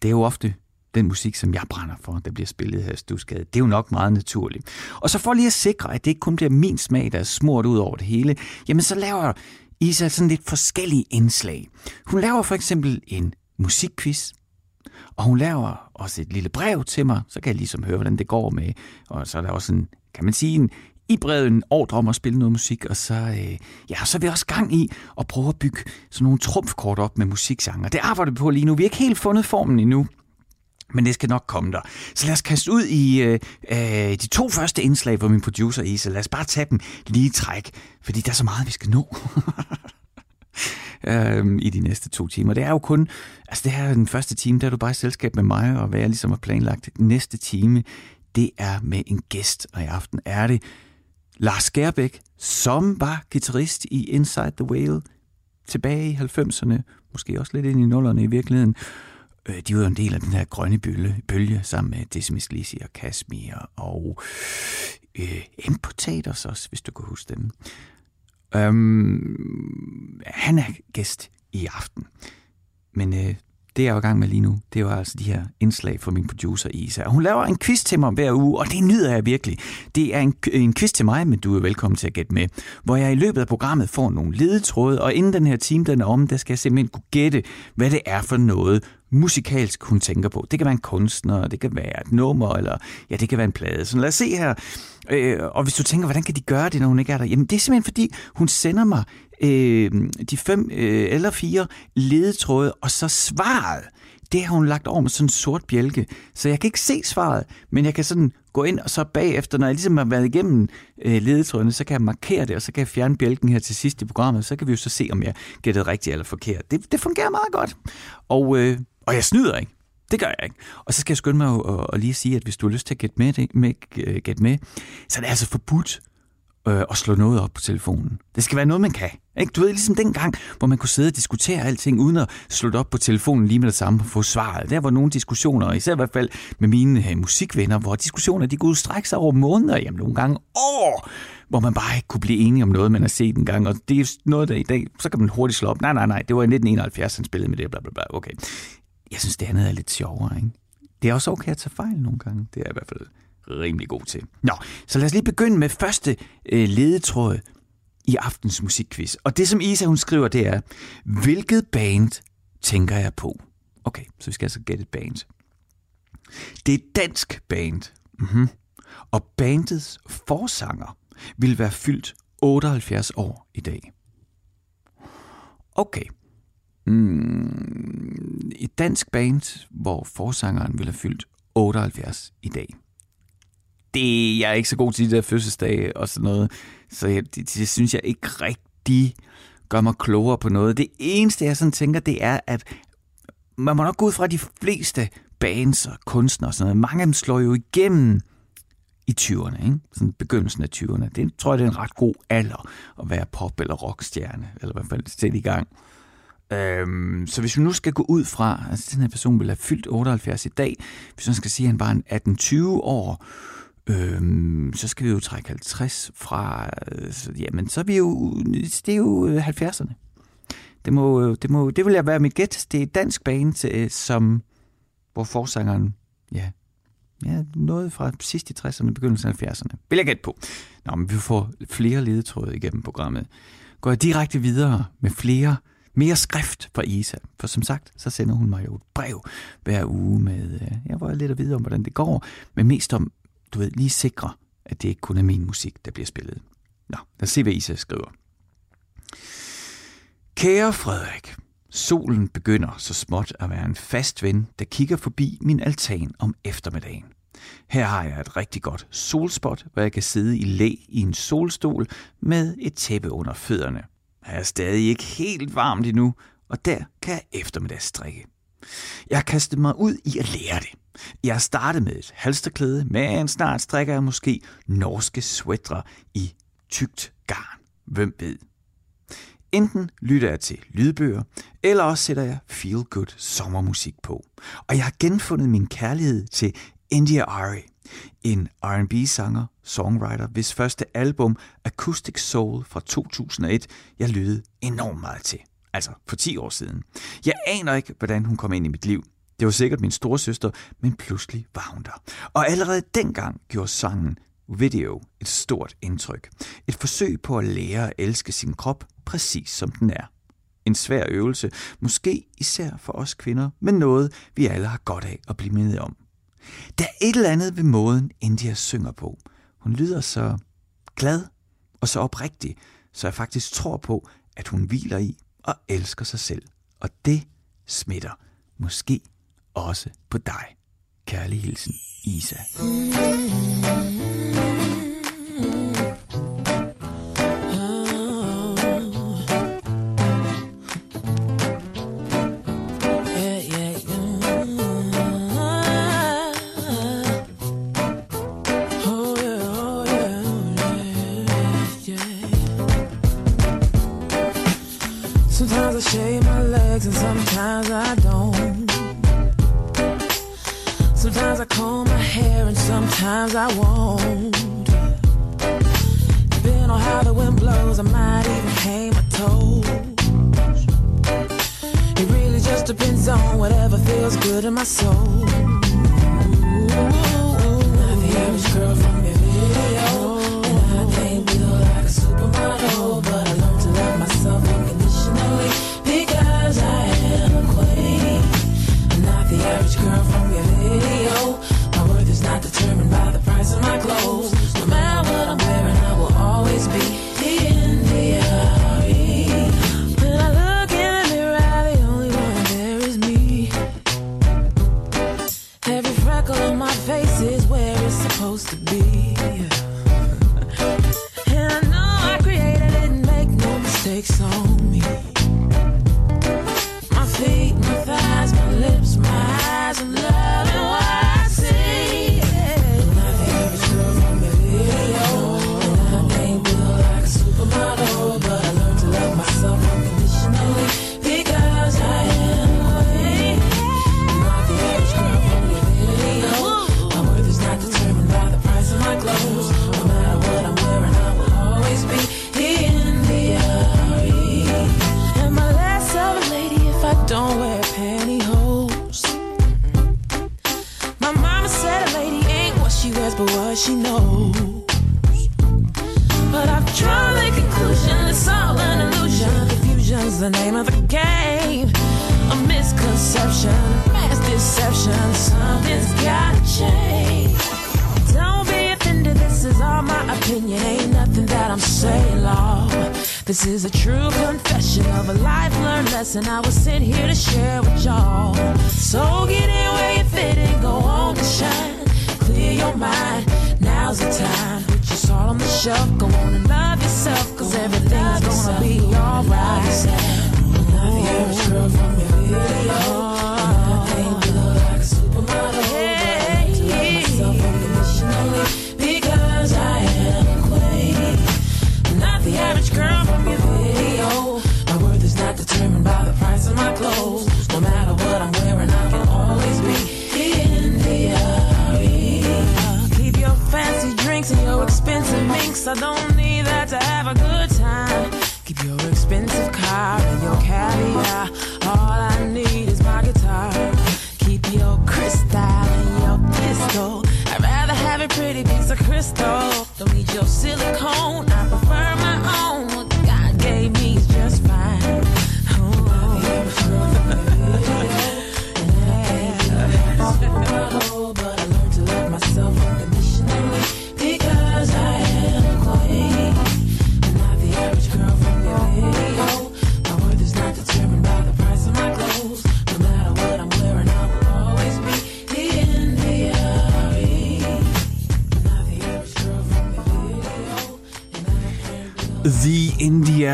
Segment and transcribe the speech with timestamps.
[0.02, 0.54] det er jo ofte
[0.94, 3.44] den musik, som jeg brænder for, der bliver spillet her i Stusgade.
[3.44, 4.68] Det er jo nok meget naturligt.
[5.00, 7.22] Og så for lige at sikre, at det ikke kun bliver min smag, der er
[7.22, 8.36] smurt ud over det hele,
[8.68, 9.32] jamen så laver
[9.80, 11.68] Isa sådan lidt forskellige indslag.
[12.06, 14.32] Hun laver for eksempel en musikquiz,
[15.16, 18.16] og hun laver også et lille brev til mig, så kan jeg ligesom høre, hvordan
[18.16, 18.72] det går med.
[19.08, 20.70] Og så er der også en, kan man sige, en
[21.08, 23.58] i brevet en ordre om at spille noget musik, og så, øh,
[23.90, 27.18] ja, så er vi også gang i at prøve at bygge sådan nogle trumfkort op
[27.18, 27.88] med musiksanger.
[27.88, 28.74] Det arbejder vi på lige nu.
[28.74, 30.06] Vi har ikke helt fundet formen endnu,
[30.94, 31.80] men det skal nok komme der.
[32.14, 33.38] Så lad os kaste ud i øh,
[33.70, 33.78] øh,
[34.10, 36.10] de to første indslag fra min producer Isa.
[36.10, 37.70] Lad os bare tage dem lige i træk,
[38.02, 39.16] fordi der er så meget, vi skal nå.
[41.06, 42.54] øhm, i de næste to timer.
[42.54, 43.08] Det er jo kun,
[43.48, 45.76] altså det her er den første time, der er du bare i selskab med mig,
[45.76, 46.90] og hvad jeg ligesom har planlagt.
[46.98, 47.82] Næste time,
[48.34, 50.62] det er med en gæst, og i aften er det
[51.38, 55.02] Lars Skærbæk, som var guitarist i Inside the Whale
[55.66, 58.74] tilbage i 90'erne, måske også lidt ind i nullerne i virkeligheden.
[59.48, 62.52] Øh, de var jo en del af den her grønne bølge, bølge sammen med Decimus
[62.52, 64.18] Lisi og Kasmir og
[65.18, 67.50] øh, Impotators også, hvis du kan huske dem.
[68.54, 72.06] Øhm, han er gæst i aften.
[72.92, 73.34] Men øh,
[73.78, 76.10] det jeg er i gang med lige nu, det var altså de her indslag fra
[76.10, 77.04] min producer Isa.
[77.06, 79.58] Hun laver en quiz til mig hver uge, og det nyder jeg virkelig.
[79.94, 82.48] Det er en, en quiz til mig, men du er velkommen til at gætte med.
[82.84, 86.00] Hvor jeg i løbet af programmet får nogle ledetråde, og inden den her time den
[86.00, 87.42] er om, der skal jeg simpelthen kunne gætte,
[87.74, 90.46] hvad det er for noget, musikalsk hun tænker på.
[90.50, 92.76] Det kan være en kunstner, det kan være et nummer, eller
[93.10, 93.84] ja, det kan være en plade.
[93.84, 94.54] Så lad os se her.
[95.10, 97.24] Øh, og hvis du tænker, hvordan kan de gøre det, når hun ikke er der?
[97.24, 99.04] Jamen det er simpelthen fordi, hun sender mig
[99.40, 99.90] øh,
[100.30, 103.84] de fem øh, eller fire ledetråde, og så svaret,
[104.32, 106.06] det har hun lagt over med sådan en sort bjælke.
[106.34, 109.58] Så jeg kan ikke se svaret, men jeg kan sådan gå ind, og så bagefter,
[109.58, 110.68] når jeg ligesom har været igennem
[111.04, 113.76] øh, ledetrådene, så kan jeg markere det, og så kan jeg fjerne bjælken her til
[113.76, 116.70] sidst i programmet, så kan vi jo så se, om jeg gættede rigtigt eller forkert.
[116.70, 117.76] Det, det fungerer meget godt.
[118.28, 119.72] Og, øh, og jeg snyder ikke.
[120.10, 120.56] Det gør jeg ikke.
[120.84, 122.86] Og så skal jeg skynde mig at, at lige sige, at hvis du har lyst
[122.86, 124.58] til at gætte med, med, øh, gætte med,
[125.08, 126.00] så er det altså forbudt
[126.70, 128.20] øh, og slå noget op på telefonen.
[128.34, 129.10] Det skal være noget, man kan.
[129.36, 129.50] Ikke?
[129.50, 132.70] Du ved, ligesom den gang, hvor man kunne sidde og diskutere alting, uden at slå
[132.70, 134.70] det op på telefonen lige med det samme og få svaret.
[134.70, 138.56] Der var nogle diskussioner, især i hvert fald med mine øh, musikvenner, hvor diskussioner de
[138.56, 141.08] kunne strække sig over måneder, jamen nogle gange år,
[141.48, 143.68] hvor man bare ikke kunne blive enige om noget, man har set en gang.
[143.68, 145.80] Og det er noget, der i dag, så kan man hurtigt slå op.
[145.80, 148.02] Nej, nej, nej, det var i 1971, han spillede med det, bla bla bla.
[148.10, 148.32] Okay.
[149.10, 150.50] Jeg synes, det andet er lidt sjovere, ikke?
[151.02, 152.46] Det er også okay at tage fejl nogle gange.
[152.54, 153.00] Det er i hvert fald
[153.50, 154.22] rimelig god til.
[154.42, 154.52] Nå,
[154.86, 156.16] så lad os lige begynde med første
[156.52, 157.38] øh, ledetråd
[158.04, 159.14] i aftens musikquiz.
[159.24, 160.60] Og det, som Isa hun skriver, det er,
[161.04, 162.22] hvilket band
[162.62, 163.40] tænker jeg på?
[163.84, 165.14] Okay, så vi skal altså gætte et band.
[166.66, 167.82] Det er et dansk band.
[168.18, 168.48] Mm-hmm.
[169.10, 170.96] Og bandets forsanger
[171.36, 173.92] vil være fyldt 78 år i dag.
[175.74, 176.04] Okay.
[176.86, 181.24] Mm, et dansk band, hvor forsangeren vil have fyldt
[181.54, 182.68] 78 i dag
[183.98, 186.52] det, jeg er ikke så god til de der fødselsdage og sådan noget,
[186.90, 189.14] så jeg, det, det synes jeg ikke rigtig
[189.68, 190.76] gør mig klogere på noget.
[190.76, 192.64] Det eneste, jeg sådan tænker, det er, at
[193.56, 196.80] man må nok gå ud fra de fleste bands og kunstnere og sådan noget.
[196.80, 198.20] Mange af dem slår jo igennem
[199.06, 199.78] i 20'erne, ikke?
[199.92, 201.08] Sådan begyndelsen af 20'erne.
[201.14, 202.68] Det tror jeg, det er en ret god alder
[203.00, 205.68] at være pop- eller rockstjerne, eller i hvert fald sætte i gang.
[206.52, 209.56] Øhm, så hvis vi nu skal gå ud fra, altså den her person vil have
[209.56, 210.76] fyldt 78 i dag,
[211.14, 212.04] hvis man skal sige, at han var en
[212.40, 213.24] 18-20 år,
[213.88, 218.34] Øhm, så skal vi jo trække 50 fra, øh, så, jamen så er vi jo,
[218.86, 219.92] det er jo øh, 70'erne.
[220.84, 222.66] Det, må, øh, det, må, det vil jeg være mit gæt.
[222.72, 224.42] Det er et dansk band, øh, som,
[225.14, 225.94] hvor forsangeren,
[226.32, 226.50] ja,
[227.24, 229.76] ja, noget fra sidst i 60'erne, begyndelsen af 70'erne.
[229.90, 230.38] Vil jeg gætte på.
[230.84, 233.26] Nå, men vi får flere ledetråde igennem programmet.
[233.80, 235.56] Går jeg direkte videre med flere
[235.98, 237.16] mere skrift fra Isa.
[237.40, 239.24] For som sagt, så sender hun mig jo et brev
[239.62, 242.94] hver uge med, øh, jeg var lidt at vide om, hvordan det går, men mest
[242.94, 243.12] om,
[243.52, 244.32] du ved, lige sikre,
[244.64, 246.42] at det ikke kun er min musik, der bliver spillet.
[246.88, 248.12] Nå, lad os se, hvad Isa skriver.
[250.34, 251.34] Kære Frederik,
[251.70, 256.34] solen begynder så småt at være en fast ven, der kigger forbi min altan om
[256.44, 257.04] eftermiddagen.
[257.68, 261.14] Her har jeg et rigtig godt solspot, hvor jeg kan sidde i læ i en
[261.14, 261.86] solstol
[262.20, 263.82] med et tæppe under fødderne.
[264.26, 266.14] Jeg er stadig ikke helt varmt endnu,
[266.48, 268.26] og der kan jeg eftermiddagsstrikke.
[269.10, 270.68] Jeg har kastet mig ud i at lære det.
[271.24, 275.82] Jeg startede med et halsterklæde, men snart strikker jeg måske norske sweatre
[276.14, 276.34] i
[276.70, 277.60] tykt garn.
[277.84, 278.36] Hvem ved?
[279.52, 281.22] Enten lytter jeg til lydbøger,
[281.62, 284.24] eller også sætter jeg feel good sommermusik på.
[284.66, 286.54] Og jeg har genfundet min kærlighed til
[286.90, 287.62] India Ari,
[288.22, 293.66] en R&B-sanger, songwriter, hvis første album Acoustic Soul fra 2001,
[293.98, 295.38] jeg lyttede enormt meget til.
[295.72, 296.82] Altså for 10 år siden.
[297.26, 299.04] Jeg aner ikke, hvordan hun kom ind i mit liv.
[299.38, 302.02] Det var sikkert min storesøster, men pludselig var hun der.
[302.32, 304.18] Og allerede dengang gjorde sangen
[304.56, 306.30] Video et stort indtryk.
[306.66, 310.06] Et forsøg på at lære at elske sin krop præcis som den er.
[310.64, 315.20] En svær øvelse, måske især for os kvinder, men noget vi alle har godt af
[315.28, 315.96] at blive mindet om.
[316.78, 319.18] Der er et eller andet ved måden, India synger på.
[319.58, 320.38] Hun lyder så
[320.96, 321.24] glad
[321.80, 322.56] og så oprigtig,
[322.92, 326.42] så jeg faktisk tror på, at hun hviler i og elsker sig selv.
[326.80, 327.22] Og det
[327.66, 328.18] smitter.
[328.58, 329.00] Måske
[329.60, 330.56] også på dig.
[331.06, 331.74] Kærlig hilsen,
[332.04, 332.36] Isa.
[332.56, 334.57] Sometimes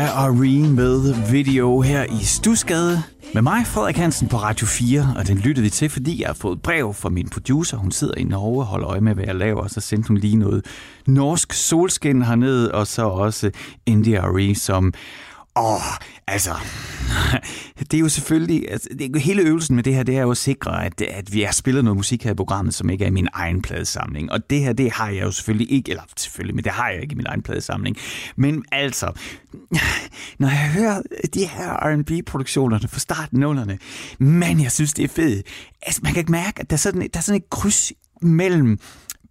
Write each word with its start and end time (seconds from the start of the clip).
India 0.05 0.35
Irene 0.35 0.73
med 0.73 1.31
video 1.31 1.81
her 1.81 2.03
i 2.03 2.23
Stusgade. 2.23 3.03
Med 3.33 3.41
mig, 3.41 3.67
Frederik 3.67 3.97
Hansen 3.97 4.27
på 4.27 4.37
Radio 4.37 4.67
4, 4.67 5.13
og 5.17 5.27
den 5.27 5.37
lyttede 5.37 5.63
vi 5.63 5.69
til, 5.69 5.89
fordi 5.89 6.21
jeg 6.21 6.27
har 6.27 6.33
fået 6.33 6.61
brev 6.61 6.93
fra 6.93 7.09
min 7.09 7.29
producer. 7.29 7.77
Hun 7.77 7.91
sidder 7.91 8.13
i 8.17 8.23
Norge 8.23 8.61
og 8.61 8.65
holder 8.65 8.89
øje 8.89 9.01
med, 9.01 9.13
hvad 9.13 9.25
jeg 9.25 9.35
laver, 9.35 9.61
og 9.61 9.69
så 9.69 9.81
sendte 9.81 10.07
hun 10.07 10.17
lige 10.17 10.35
noget 10.35 10.65
norsk 11.07 11.53
solskin 11.53 12.21
hernede, 12.21 12.71
og 12.71 12.87
så 12.87 13.05
også 13.05 13.51
India 13.85 14.21
Re, 14.23 14.55
som 14.55 14.93
Åh, 15.57 15.81
altså, 16.27 16.53
det 17.79 17.93
er 17.93 17.99
jo 17.99 18.09
selvfølgelig, 18.09 18.71
altså, 18.71 18.89
det 18.99 19.21
hele 19.21 19.41
øvelsen 19.41 19.75
med 19.75 19.83
det 19.83 19.95
her, 19.95 20.03
det 20.03 20.17
er 20.17 20.21
jo 20.21 20.31
at 20.31 20.37
sikre, 20.37 20.85
at, 20.85 21.01
at 21.01 21.33
vi 21.33 21.41
har 21.41 21.51
spillet 21.51 21.83
noget 21.83 21.97
musik 21.97 22.23
her 22.23 22.31
i 22.31 22.35
programmet, 22.35 22.73
som 22.73 22.89
ikke 22.89 23.03
er 23.03 23.07
i 23.07 23.11
min 23.11 23.27
egen 23.33 23.61
pladesamling. 23.61 24.31
Og 24.31 24.49
det 24.49 24.59
her, 24.59 24.73
det 24.73 24.91
har 24.91 25.09
jeg 25.09 25.23
jo 25.23 25.31
selvfølgelig 25.31 25.71
ikke, 25.71 25.91
eller 25.91 26.03
selvfølgelig, 26.17 26.55
men 26.55 26.63
det 26.63 26.71
har 26.71 26.89
jeg 26.89 27.01
ikke 27.01 27.13
i 27.13 27.15
min 27.15 27.25
egen 27.25 27.41
pladesamling. 27.41 27.97
Men 28.35 28.65
altså, 28.71 29.11
når 30.39 30.47
jeg 30.47 30.71
hører 30.71 31.01
de 31.33 31.45
her 31.45 31.73
R&B-produktioner 31.73 32.79
fra 32.87 32.99
starten 32.99 33.39
nullerne, 33.39 33.79
man, 34.19 34.61
jeg 34.61 34.71
synes, 34.71 34.93
det 34.93 35.03
er 35.03 35.09
fedt. 35.09 35.47
Altså, 35.81 36.01
man 36.03 36.13
kan 36.13 36.19
ikke 36.19 36.31
mærke, 36.31 36.61
at 36.61 36.69
der 36.69 36.75
er 36.75 36.77
sådan, 36.77 37.01
der 37.01 37.19
er 37.19 37.21
sådan 37.21 37.41
et 37.41 37.49
kryds 37.49 37.93
mellem 38.21 38.79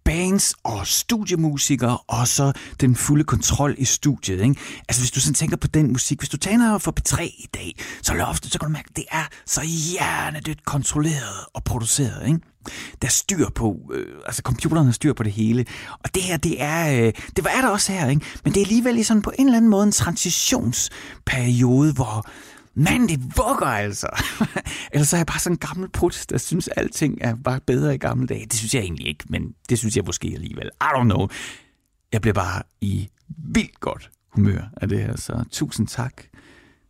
bands 0.05 0.55
og 0.63 0.87
studiemusikere, 0.87 1.97
og 2.07 2.27
så 2.27 2.53
den 2.81 2.95
fulde 2.95 3.23
kontrol 3.23 3.75
i 3.77 3.85
studiet. 3.85 4.41
Ikke? 4.41 4.55
Altså 4.89 5.01
hvis 5.01 5.11
du 5.11 5.19
sådan 5.19 5.33
tænker 5.33 5.57
på 5.57 5.67
den 5.67 5.91
musik, 5.91 6.19
hvis 6.19 6.29
du 6.29 6.37
tænker 6.37 6.77
for 6.77 6.93
P3 6.99 7.21
i 7.21 7.49
dag, 7.53 7.75
så 8.01 8.25
ofte, 8.27 8.49
så 8.49 8.59
kan 8.59 8.67
du 8.67 8.73
mærke, 8.73 8.87
at 8.89 8.95
det 8.95 9.05
er 9.11 9.27
så 9.45 9.61
hjernedødt 9.61 10.65
kontrolleret 10.65 11.45
og 11.53 11.63
produceret. 11.63 12.27
Ikke? 12.27 12.39
Der 13.01 13.07
er 13.07 13.11
styr 13.11 13.49
på, 13.49 13.77
øh, 13.93 14.15
altså 14.25 14.41
computeren 14.41 14.85
har 14.85 14.93
styr 14.93 15.13
på 15.13 15.23
det 15.23 15.31
hele. 15.31 15.65
Og 16.03 16.15
det 16.15 16.23
her, 16.23 16.37
det 16.37 16.61
er, 16.61 17.05
øh, 17.05 17.13
det 17.35 17.43
var 17.43 17.49
er 17.49 17.61
der 17.61 17.69
også 17.69 17.91
her, 17.91 18.09
ikke? 18.09 18.25
men 18.43 18.53
det 18.53 18.61
er 18.61 18.65
alligevel 18.65 19.05
sådan 19.05 19.21
på 19.21 19.31
en 19.39 19.45
eller 19.45 19.57
anden 19.57 19.71
måde 19.71 19.83
en 19.83 19.91
transitionsperiode, 19.91 21.93
hvor 21.93 22.25
Mand, 22.75 23.09
det 23.09 23.19
vugger 23.37 23.65
altså. 23.65 24.07
Ellers 24.93 25.07
så 25.07 25.15
er 25.15 25.19
jeg 25.19 25.25
bare 25.25 25.39
sådan 25.39 25.53
en 25.53 25.57
gammel 25.57 25.89
put, 25.89 26.25
der 26.29 26.37
synes, 26.37 26.67
at 26.67 26.73
alting 26.77 27.17
er 27.21 27.35
bare 27.35 27.59
bedre 27.59 27.95
i 27.95 27.97
gamle 27.97 28.27
dage. 28.27 28.45
Det 28.45 28.53
synes 28.53 28.75
jeg 28.75 28.81
egentlig 28.81 29.07
ikke, 29.07 29.23
men 29.29 29.55
det 29.69 29.79
synes 29.79 29.95
jeg 29.95 30.03
måske 30.05 30.31
alligevel. 30.35 30.69
I 30.81 30.85
don't 30.85 31.03
know. 31.03 31.27
Jeg 32.11 32.21
bliver 32.21 32.33
bare 32.33 32.63
i 32.81 33.09
vildt 33.27 33.79
godt 33.79 34.11
humør 34.29 34.61
af 34.77 34.89
det 34.89 34.99
her, 34.99 35.17
så 35.17 35.43
tusind 35.51 35.87
tak 35.87 36.23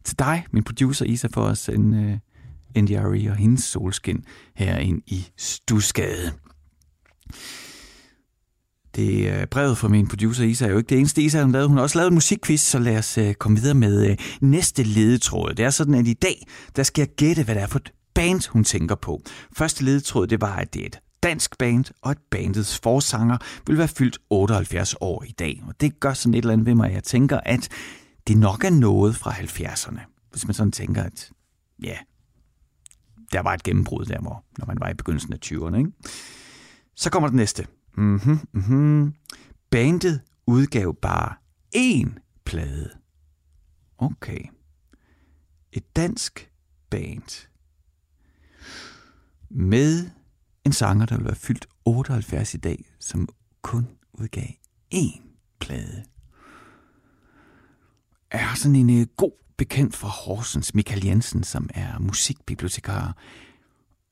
til 0.04 0.20
dig, 0.20 0.46
min 0.52 0.64
producer 0.64 1.06
Isa, 1.06 1.28
for 1.34 1.46
at 1.46 1.58
sende 1.58 1.98
øh, 1.98 2.18
uh, 2.76 2.84
NDRE 2.84 3.32
og 3.32 3.36
hendes 3.36 3.64
solskin 3.64 4.26
her 4.56 4.78
ind 4.78 5.02
i 5.08 5.28
Stusgade. 5.38 6.32
Det 8.96 9.30
er 9.30 9.46
brevet 9.46 9.78
fra 9.78 9.88
min 9.88 10.08
producer 10.08 10.44
Isa 10.44 10.66
er 10.66 10.70
jo 10.70 10.78
ikke 10.78 10.90
det 10.90 10.98
eneste, 11.00 11.22
Isa 11.22 11.40
har 11.40 11.48
lavet. 11.48 11.68
Hun 11.68 11.78
har 11.78 11.84
også 11.84 11.98
lavet 11.98 12.08
en 12.08 12.14
musikquiz, 12.14 12.62
så 12.62 12.80
lad 12.80 12.98
os 12.98 13.18
øh, 13.18 13.34
komme 13.34 13.60
videre 13.60 13.76
med 13.76 14.10
øh, 14.10 14.18
næste 14.42 14.84
ledetråd. 14.84 15.54
Det 15.54 15.66
er 15.66 15.70
sådan, 15.70 15.94
at 15.94 16.08
i 16.08 16.14
dag, 16.14 16.48
der 16.76 16.84
skal 16.84 17.02
jeg 17.02 17.16
gætte, 17.16 17.44
hvad 17.44 17.56
det 17.56 17.64
er 17.64 17.68
for 17.68 17.80
et 17.80 17.92
band, 18.14 18.50
hun 18.50 18.64
tænker 18.64 18.96
på. 18.96 19.22
Første 19.58 19.84
ledetråd, 19.84 20.28
det 20.28 20.42
var, 20.42 20.56
at 20.56 20.74
det 20.74 20.82
er 20.82 20.86
et 20.86 21.00
dansk 21.24 21.58
band, 21.58 21.86
og 22.02 22.12
at 22.12 22.18
bandets 22.32 22.80
forsanger 22.80 23.38
vil 23.68 23.78
være 23.78 23.88
fyldt 23.88 24.18
78 24.30 24.96
år 25.02 25.24
i 25.24 25.32
dag. 25.32 25.64
Og 25.68 25.82
det 25.82 26.00
gør 26.00 26.14
sådan 26.14 26.34
et 26.34 26.38
eller 26.38 26.54
andet 26.54 26.66
ved 26.66 26.76
mig, 26.76 26.88
at 26.88 26.96
jeg 26.96 27.04
tænker, 27.04 27.40
at 27.46 27.70
det 28.28 28.38
nok 28.38 28.64
er 28.64 28.70
noget 28.70 29.16
fra 29.16 29.32
70'erne. 29.32 30.30
Hvis 30.32 30.48
man 30.48 30.54
sådan 30.54 30.72
tænker, 30.72 31.04
at 31.04 31.30
ja, 31.84 31.98
der 33.32 33.40
var 33.40 33.54
et 33.54 33.64
gennembrud 33.64 34.06
der, 34.06 34.22
hvor, 34.22 34.44
når 34.58 34.66
man 34.66 34.78
var 34.80 34.90
i 34.90 34.94
begyndelsen 34.94 35.34
af 35.34 35.38
20'erne. 35.46 35.78
Ikke? 35.78 35.92
Så 36.96 37.10
kommer 37.10 37.30
det 37.30 37.36
næste. 37.36 37.68
Mm-hmm, 37.98 38.40
mm-hmm. 38.54 39.14
Bandet 39.70 40.22
udgav 40.48 40.96
bare 41.02 41.36
én 41.76 42.40
plade. 42.46 42.90
Okay. 43.98 44.40
Et 45.72 45.96
dansk 45.96 46.52
band. 46.90 47.48
Med 49.50 50.10
en 50.66 50.74
sanger, 50.74 51.06
der 51.06 51.18
vil 51.18 51.26
være 51.26 51.36
fyldt 51.36 51.68
78 51.86 52.54
i 52.54 52.58
dag, 52.58 52.86
som 53.00 53.30
kun 53.62 53.88
udgav 54.14 54.48
én 54.94 55.22
plade. 55.60 56.04
Er 58.32 58.56
sådan 58.56 58.76
en 58.76 59.00
øh, 59.00 59.08
god 59.18 59.32
bekendt 59.58 59.96
fra 59.96 60.08
Horsens, 60.08 60.74
Michael 60.76 61.06
Jensen, 61.06 61.44
som 61.44 61.70
er 61.74 62.00
musikbibliotekar. 62.00 63.18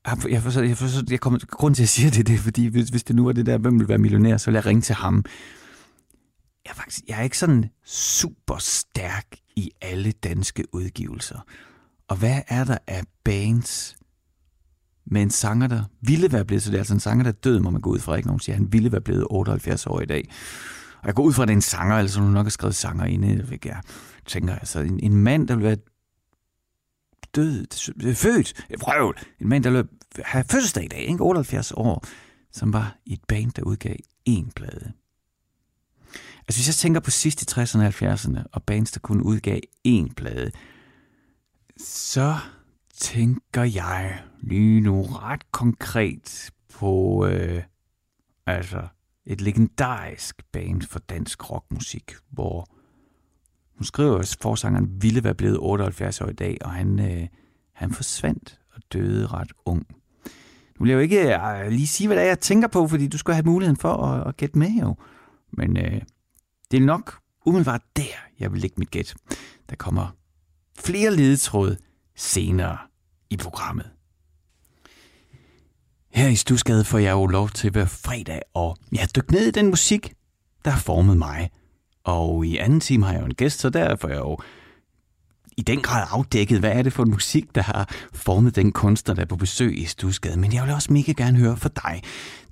Ah, 0.04 0.18
jeg, 0.22 0.30
jeg, 0.30 0.42
forstår, 0.42 0.62
jeg, 0.62 0.76
forstår, 0.76 1.02
jeg 1.10 1.20
kommer, 1.20 1.38
grunden 1.50 1.74
til, 1.74 1.82
at 1.82 1.84
jeg 1.84 1.88
siger 1.88 2.10
det, 2.10 2.26
det 2.26 2.34
er, 2.34 2.38
fordi 2.38 2.66
hvis, 2.66 2.88
hvis 2.88 3.04
det 3.04 3.16
nu 3.16 3.24
var 3.24 3.32
det 3.32 3.46
der, 3.46 3.58
hvem 3.58 3.78
vil 3.78 3.88
være 3.88 3.98
millionær, 3.98 4.36
så 4.36 4.50
vil 4.50 4.54
jeg 4.54 4.66
ringe 4.66 4.82
til 4.82 4.94
ham. 4.94 5.24
Jeg 6.64 6.70
er, 6.70 6.74
faktisk, 6.74 7.02
jeg 7.08 7.18
er 7.18 7.22
ikke 7.22 7.38
sådan 7.38 7.70
super 7.84 8.56
stærk 8.58 9.26
i 9.56 9.70
alle 9.80 10.12
danske 10.12 10.74
udgivelser. 10.74 11.38
Og 12.08 12.16
hvad 12.16 12.40
er 12.48 12.64
der 12.64 12.78
af 12.86 13.02
bands 13.24 13.96
med 15.06 15.22
en 15.22 15.30
sanger, 15.30 15.66
der 15.66 15.84
ville 16.00 16.32
være 16.32 16.44
blevet, 16.44 16.62
så 16.62 16.70
det 16.70 16.76
er 16.76 16.80
altså 16.80 16.94
en 16.94 17.00
sanger, 17.00 17.22
der 17.22 17.30
er 17.30 17.36
død, 17.44 17.60
må 17.60 17.70
man 17.70 17.80
gå 17.80 17.90
ud 17.90 17.98
fra, 17.98 18.14
ikke 18.14 18.26
nogen 18.28 18.40
siger, 18.40 18.56
han 18.56 18.72
ville 18.72 18.92
være 18.92 19.00
blevet 19.00 19.26
78 19.30 19.86
år 19.86 20.00
i 20.00 20.06
dag. 20.06 20.28
Og 21.00 21.06
jeg 21.06 21.14
går 21.14 21.22
ud 21.22 21.32
fra, 21.32 21.42
at 21.42 21.48
det 21.48 21.52
er 21.52 21.56
en 21.56 21.62
sanger, 21.62 21.96
altså 21.96 22.20
hun 22.20 22.32
nok 22.32 22.46
har 22.46 22.50
skrevet 22.50 22.74
sanger 22.74 23.04
inde, 23.04 23.42
hvilket 23.42 23.70
jeg 23.70 23.80
tænker, 24.26 24.54
altså 24.54 24.80
en, 24.80 25.00
en 25.00 25.16
mand, 25.16 25.48
der 25.48 25.54
vil 25.54 25.64
være 25.64 25.76
død, 27.34 27.66
øh, 28.04 28.14
født, 28.14 28.64
øh, 28.70 28.78
prøv, 28.78 29.14
en 29.40 29.48
mand, 29.48 29.64
der 29.64 29.70
løb, 29.70 29.86
have 30.24 30.44
fødselsdag 30.50 30.84
i 30.84 30.88
dag, 30.88 31.00
ikke? 31.00 31.24
78 31.24 31.72
år, 31.72 32.04
som 32.52 32.72
var 32.72 32.96
i 33.06 33.12
et 33.12 33.24
band, 33.28 33.52
der 33.52 33.62
udgav 33.62 33.96
én 34.28 34.50
plade. 34.56 34.92
Altså 36.48 36.58
hvis 36.60 36.68
jeg 36.68 36.74
tænker 36.74 37.00
på 37.00 37.10
sidst 37.10 37.42
i 37.42 37.60
60'erne 37.60 37.78
og 37.78 37.86
70'erne, 37.86 38.42
og 38.52 38.62
bands, 38.62 38.92
der 38.92 39.00
kun 39.00 39.20
udgav 39.20 39.60
én 39.88 40.14
plade, 40.16 40.50
så 41.78 42.36
tænker 42.94 43.62
jeg 43.62 44.22
lige 44.40 44.80
nu 44.80 45.02
ret 45.02 45.52
konkret 45.52 46.50
på 46.74 47.26
øh, 47.26 47.62
altså 48.46 48.88
et 49.26 49.40
legendarisk 49.40 50.42
band 50.52 50.82
for 50.82 50.98
dansk 50.98 51.50
rockmusik, 51.50 52.12
hvor 52.30 52.68
hun 53.76 53.84
skriver, 53.84 54.18
at 54.18 54.36
forsangeren 54.40 55.02
ville 55.02 55.24
være 55.24 55.34
blevet 55.34 55.58
78 55.60 56.20
år 56.20 56.28
i 56.28 56.32
dag, 56.32 56.58
og 56.60 56.70
han, 56.70 57.00
øh, 57.00 57.28
han 57.72 57.92
forsvandt 57.92 58.58
og 58.74 58.82
døde 58.92 59.26
ret 59.26 59.52
ung. 59.64 59.86
Nu 60.78 60.84
vil 60.84 60.88
jeg 60.88 60.96
jo 60.96 61.00
ikke 61.00 61.36
øh, 61.36 61.68
lige 61.68 61.86
sige, 61.86 62.08
hvad 62.08 62.16
det 62.16 62.24
er, 62.24 62.28
jeg 62.28 62.40
tænker 62.40 62.68
på, 62.68 62.88
fordi 62.88 63.08
du 63.08 63.18
skal 63.18 63.34
have 63.34 63.46
muligheden 63.46 63.76
for 63.76 63.92
at, 63.92 64.28
at 64.28 64.36
gætte 64.36 64.58
med 64.58 64.70
jo. 64.70 64.96
Men 65.52 65.76
øh, 65.76 66.02
det 66.70 66.76
er 66.76 66.84
nok 66.84 67.18
umiddelbart 67.46 67.82
der, 67.96 68.16
jeg 68.38 68.52
vil 68.52 68.60
lægge 68.60 68.74
mit 68.78 68.90
gæt. 68.90 69.14
Der 69.70 69.76
kommer 69.76 70.16
flere 70.78 71.16
ledetråd 71.16 71.76
senere 72.16 72.78
i 73.30 73.36
programmet. 73.36 73.90
Her 76.14 76.28
i 76.28 76.36
Stusgade 76.36 76.84
får 76.84 76.98
jeg 76.98 77.12
jo 77.12 77.26
lov 77.26 77.48
til 77.48 77.70
hver 77.70 77.84
fredag 77.84 78.40
og 78.54 78.76
ja, 78.92 79.06
dykke 79.16 79.32
ned 79.32 79.46
i 79.46 79.50
den 79.50 79.66
musik, 79.66 80.14
der 80.64 80.70
har 80.70 80.80
formet 80.80 81.16
mig. 81.16 81.50
Og 82.04 82.46
i 82.46 82.56
anden 82.56 82.80
time 82.80 83.04
har 83.04 83.12
jeg 83.12 83.20
jo 83.20 83.26
en 83.26 83.34
gæst, 83.34 83.60
så 83.60 83.70
der 83.70 83.96
får 83.96 84.08
jeg 84.08 84.18
jo 84.18 84.38
i 85.56 85.62
den 85.62 85.80
grad 85.80 86.06
afdækket, 86.10 86.60
hvad 86.60 86.72
er 86.72 86.82
det 86.82 86.92
for 86.92 87.02
en 87.02 87.10
musik, 87.10 87.54
der 87.54 87.62
har 87.62 87.94
formet 88.12 88.56
den 88.56 88.72
kunstner, 88.72 89.14
der 89.14 89.22
er 89.22 89.26
på 89.26 89.36
besøg 89.36 89.78
i 89.78 89.84
Stusgade. 89.84 90.36
Men 90.36 90.52
jeg 90.52 90.64
vil 90.64 90.74
også 90.74 90.92
mega 90.92 91.12
gerne 91.12 91.38
høre 91.38 91.56
fra 91.56 91.68
dig. 91.68 92.02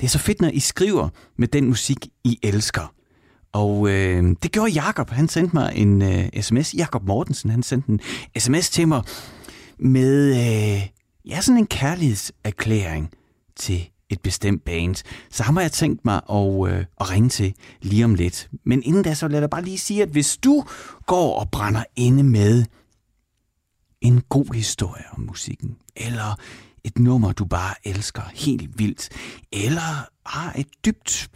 Det 0.00 0.06
er 0.06 0.10
så 0.10 0.18
fedt, 0.18 0.40
når 0.40 0.48
I 0.48 0.60
skriver 0.60 1.08
med 1.36 1.48
den 1.48 1.68
musik, 1.68 2.08
I 2.24 2.38
elsker. 2.42 2.94
Og 3.52 3.88
øh, 3.90 4.36
det 4.42 4.52
gjorde 4.52 4.70
Jakob. 4.70 5.10
Han 5.10 5.28
sendte 5.28 5.56
mig 5.56 5.72
en 5.76 6.02
øh, 6.02 6.28
sms. 6.40 6.74
Jakob 6.74 7.06
Mortensen, 7.06 7.50
han 7.50 7.62
sendte 7.62 7.90
en 7.90 8.00
sms 8.38 8.70
til 8.70 8.88
mig 8.88 9.02
med 9.78 10.30
øh, 10.30 10.88
ja, 11.24 11.40
sådan 11.40 11.58
en 11.58 11.66
kærlighedserklæring 11.66 13.10
til 13.56 13.88
et 14.12 14.20
bestemt 14.20 14.64
band. 14.64 15.04
Så 15.30 15.42
ham 15.42 15.56
har 15.56 15.62
jeg 15.62 15.72
tænkt 15.72 16.04
mig 16.04 16.20
at, 16.30 16.68
øh, 16.68 16.84
at 17.00 17.10
ringe 17.10 17.28
til 17.28 17.54
lige 17.82 18.04
om 18.04 18.14
lidt. 18.14 18.48
Men 18.64 18.82
inden 18.82 19.02
da, 19.02 19.14
så 19.14 19.28
lad 19.28 19.40
jeg 19.40 19.50
bare 19.50 19.64
lige 19.64 19.78
sige, 19.78 20.02
at 20.02 20.08
hvis 20.08 20.36
du 20.36 20.64
går 21.06 21.38
og 21.40 21.50
brænder 21.50 21.84
inde 21.96 22.22
med 22.22 22.64
en 24.00 24.22
god 24.28 24.54
historie 24.54 25.04
om 25.12 25.20
musikken, 25.20 25.76
eller 25.96 26.34
et 26.84 26.98
nummer, 26.98 27.32
du 27.32 27.44
bare 27.44 27.74
elsker 27.84 28.22
helt 28.34 28.78
vildt, 28.78 29.08
eller 29.52 30.08
har 30.26 30.52
et 30.56 30.66
dybt 30.84 31.30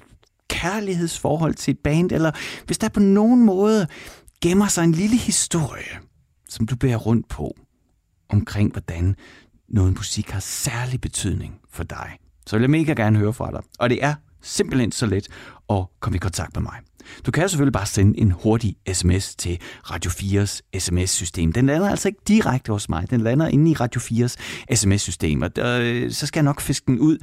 kærlighedsforhold 0.48 1.54
til 1.54 1.72
et 1.72 1.78
band, 1.78 2.12
eller 2.12 2.32
hvis 2.66 2.78
der 2.78 2.88
på 2.88 3.00
nogen 3.00 3.44
måde 3.44 3.86
gemmer 4.40 4.68
sig 4.68 4.84
en 4.84 4.92
lille 4.92 5.16
historie, 5.16 5.98
som 6.48 6.66
du 6.66 6.76
bærer 6.76 6.96
rundt 6.96 7.28
på, 7.28 7.56
omkring 8.28 8.72
hvordan 8.72 9.16
noget 9.68 9.94
musik 9.94 10.30
har 10.30 10.40
særlig 10.40 11.00
betydning 11.00 11.54
for 11.70 11.84
dig, 11.84 12.18
så 12.46 12.56
vil 12.56 12.62
jeg 12.62 12.70
mega 12.70 12.92
gerne 12.92 13.18
høre 13.18 13.32
fra 13.32 13.50
dig. 13.50 13.60
Og 13.78 13.90
det 13.90 14.04
er 14.04 14.14
simpelthen 14.42 14.92
så 14.92 15.06
let 15.06 15.28
at 15.70 15.84
komme 16.00 16.16
i 16.16 16.18
kontakt 16.18 16.56
med 16.56 16.62
mig. 16.62 16.74
Du 17.26 17.30
kan 17.30 17.48
selvfølgelig 17.48 17.72
bare 17.72 17.86
sende 17.86 18.20
en 18.20 18.30
hurtig 18.30 18.76
sms 18.92 19.34
til 19.34 19.58
Radio 19.90 20.10
4's 20.10 20.78
sms-system. 20.78 21.52
Den 21.52 21.66
lander 21.66 21.90
altså 21.90 22.08
ikke 22.08 22.20
direkte 22.28 22.72
hos 22.72 22.88
mig. 22.88 23.10
Den 23.10 23.20
lander 23.20 23.48
inde 23.48 23.70
i 23.70 23.74
Radio 23.74 24.00
4's 24.00 24.36
sms-system. 24.74 25.42
Og 25.42 25.56
der, 25.56 26.10
så 26.10 26.26
skal 26.26 26.40
jeg 26.40 26.44
nok 26.44 26.60
fiske 26.60 26.86
den 26.86 26.98
ud, 26.98 27.18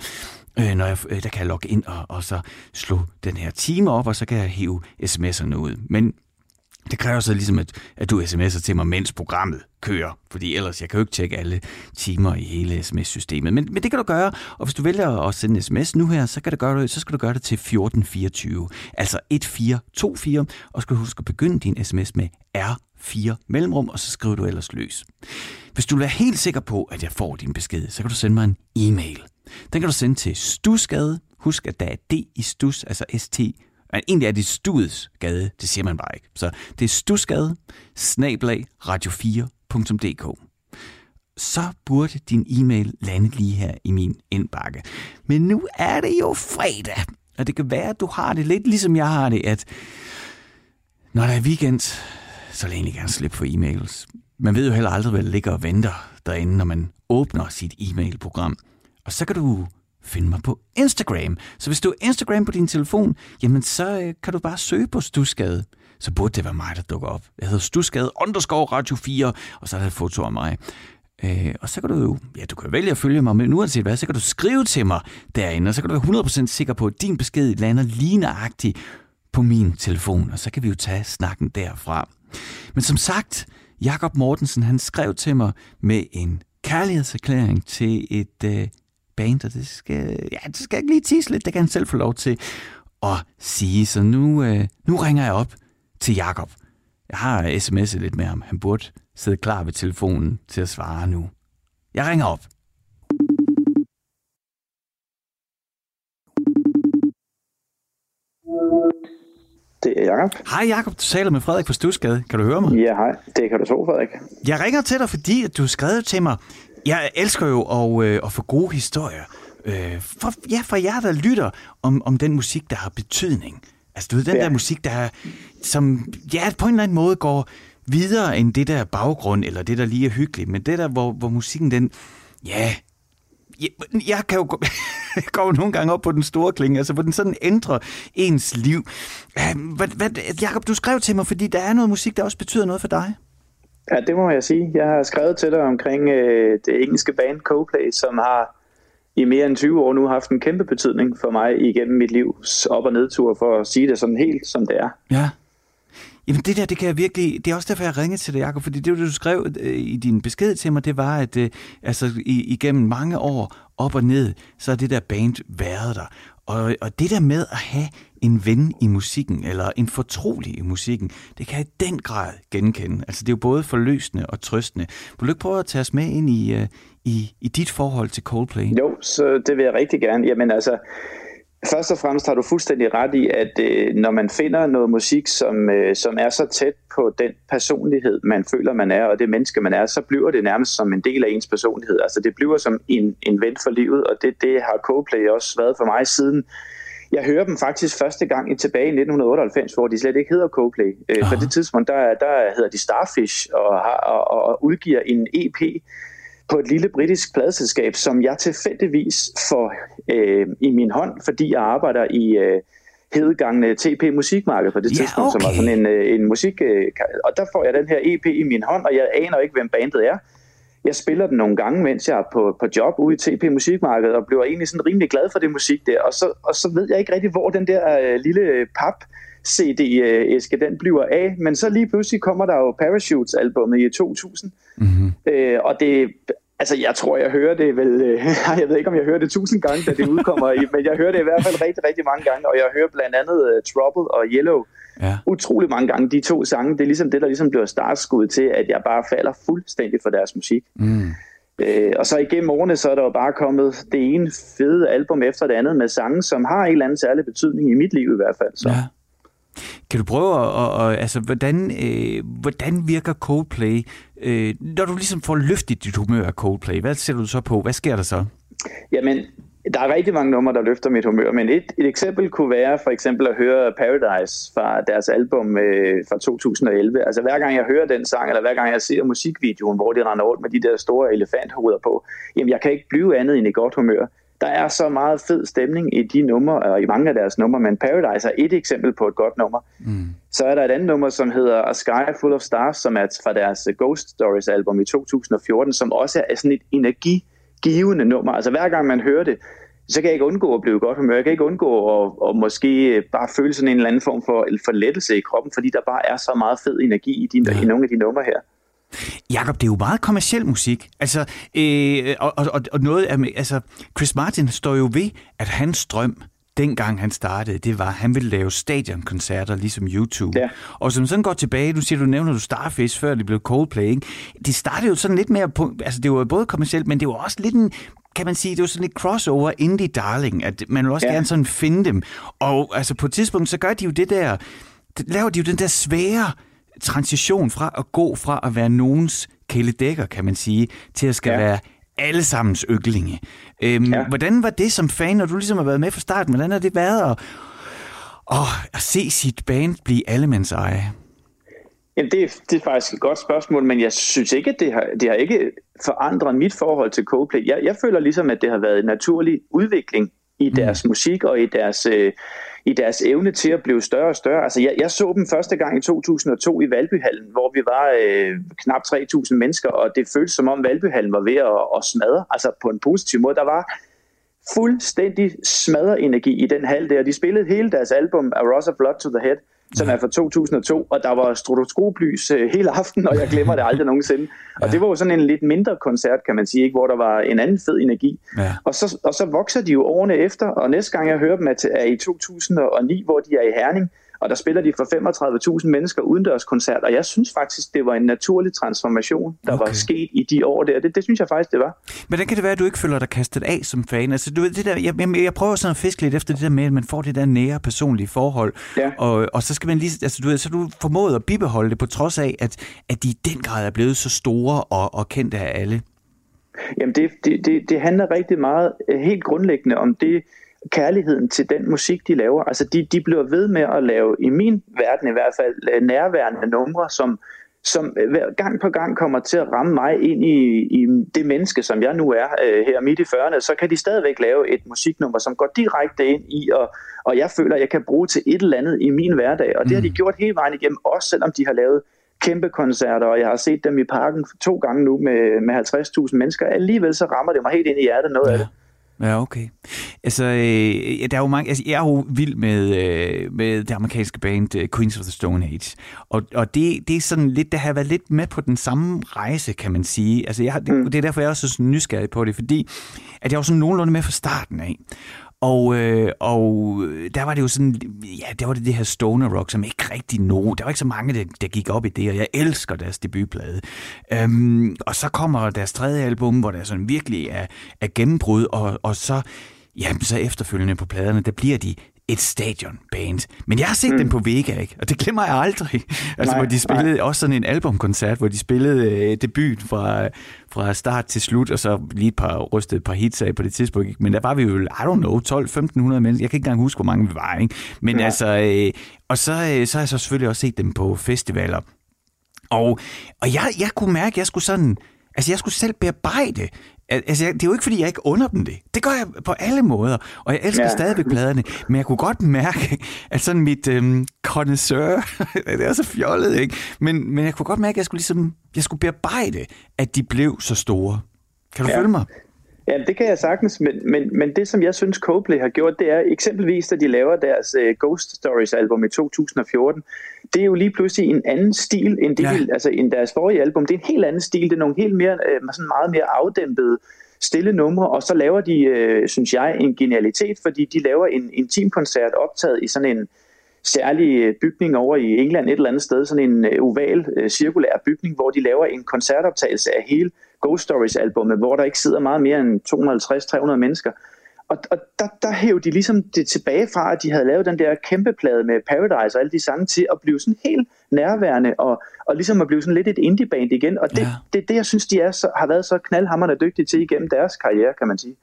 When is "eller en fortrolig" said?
169.43-170.57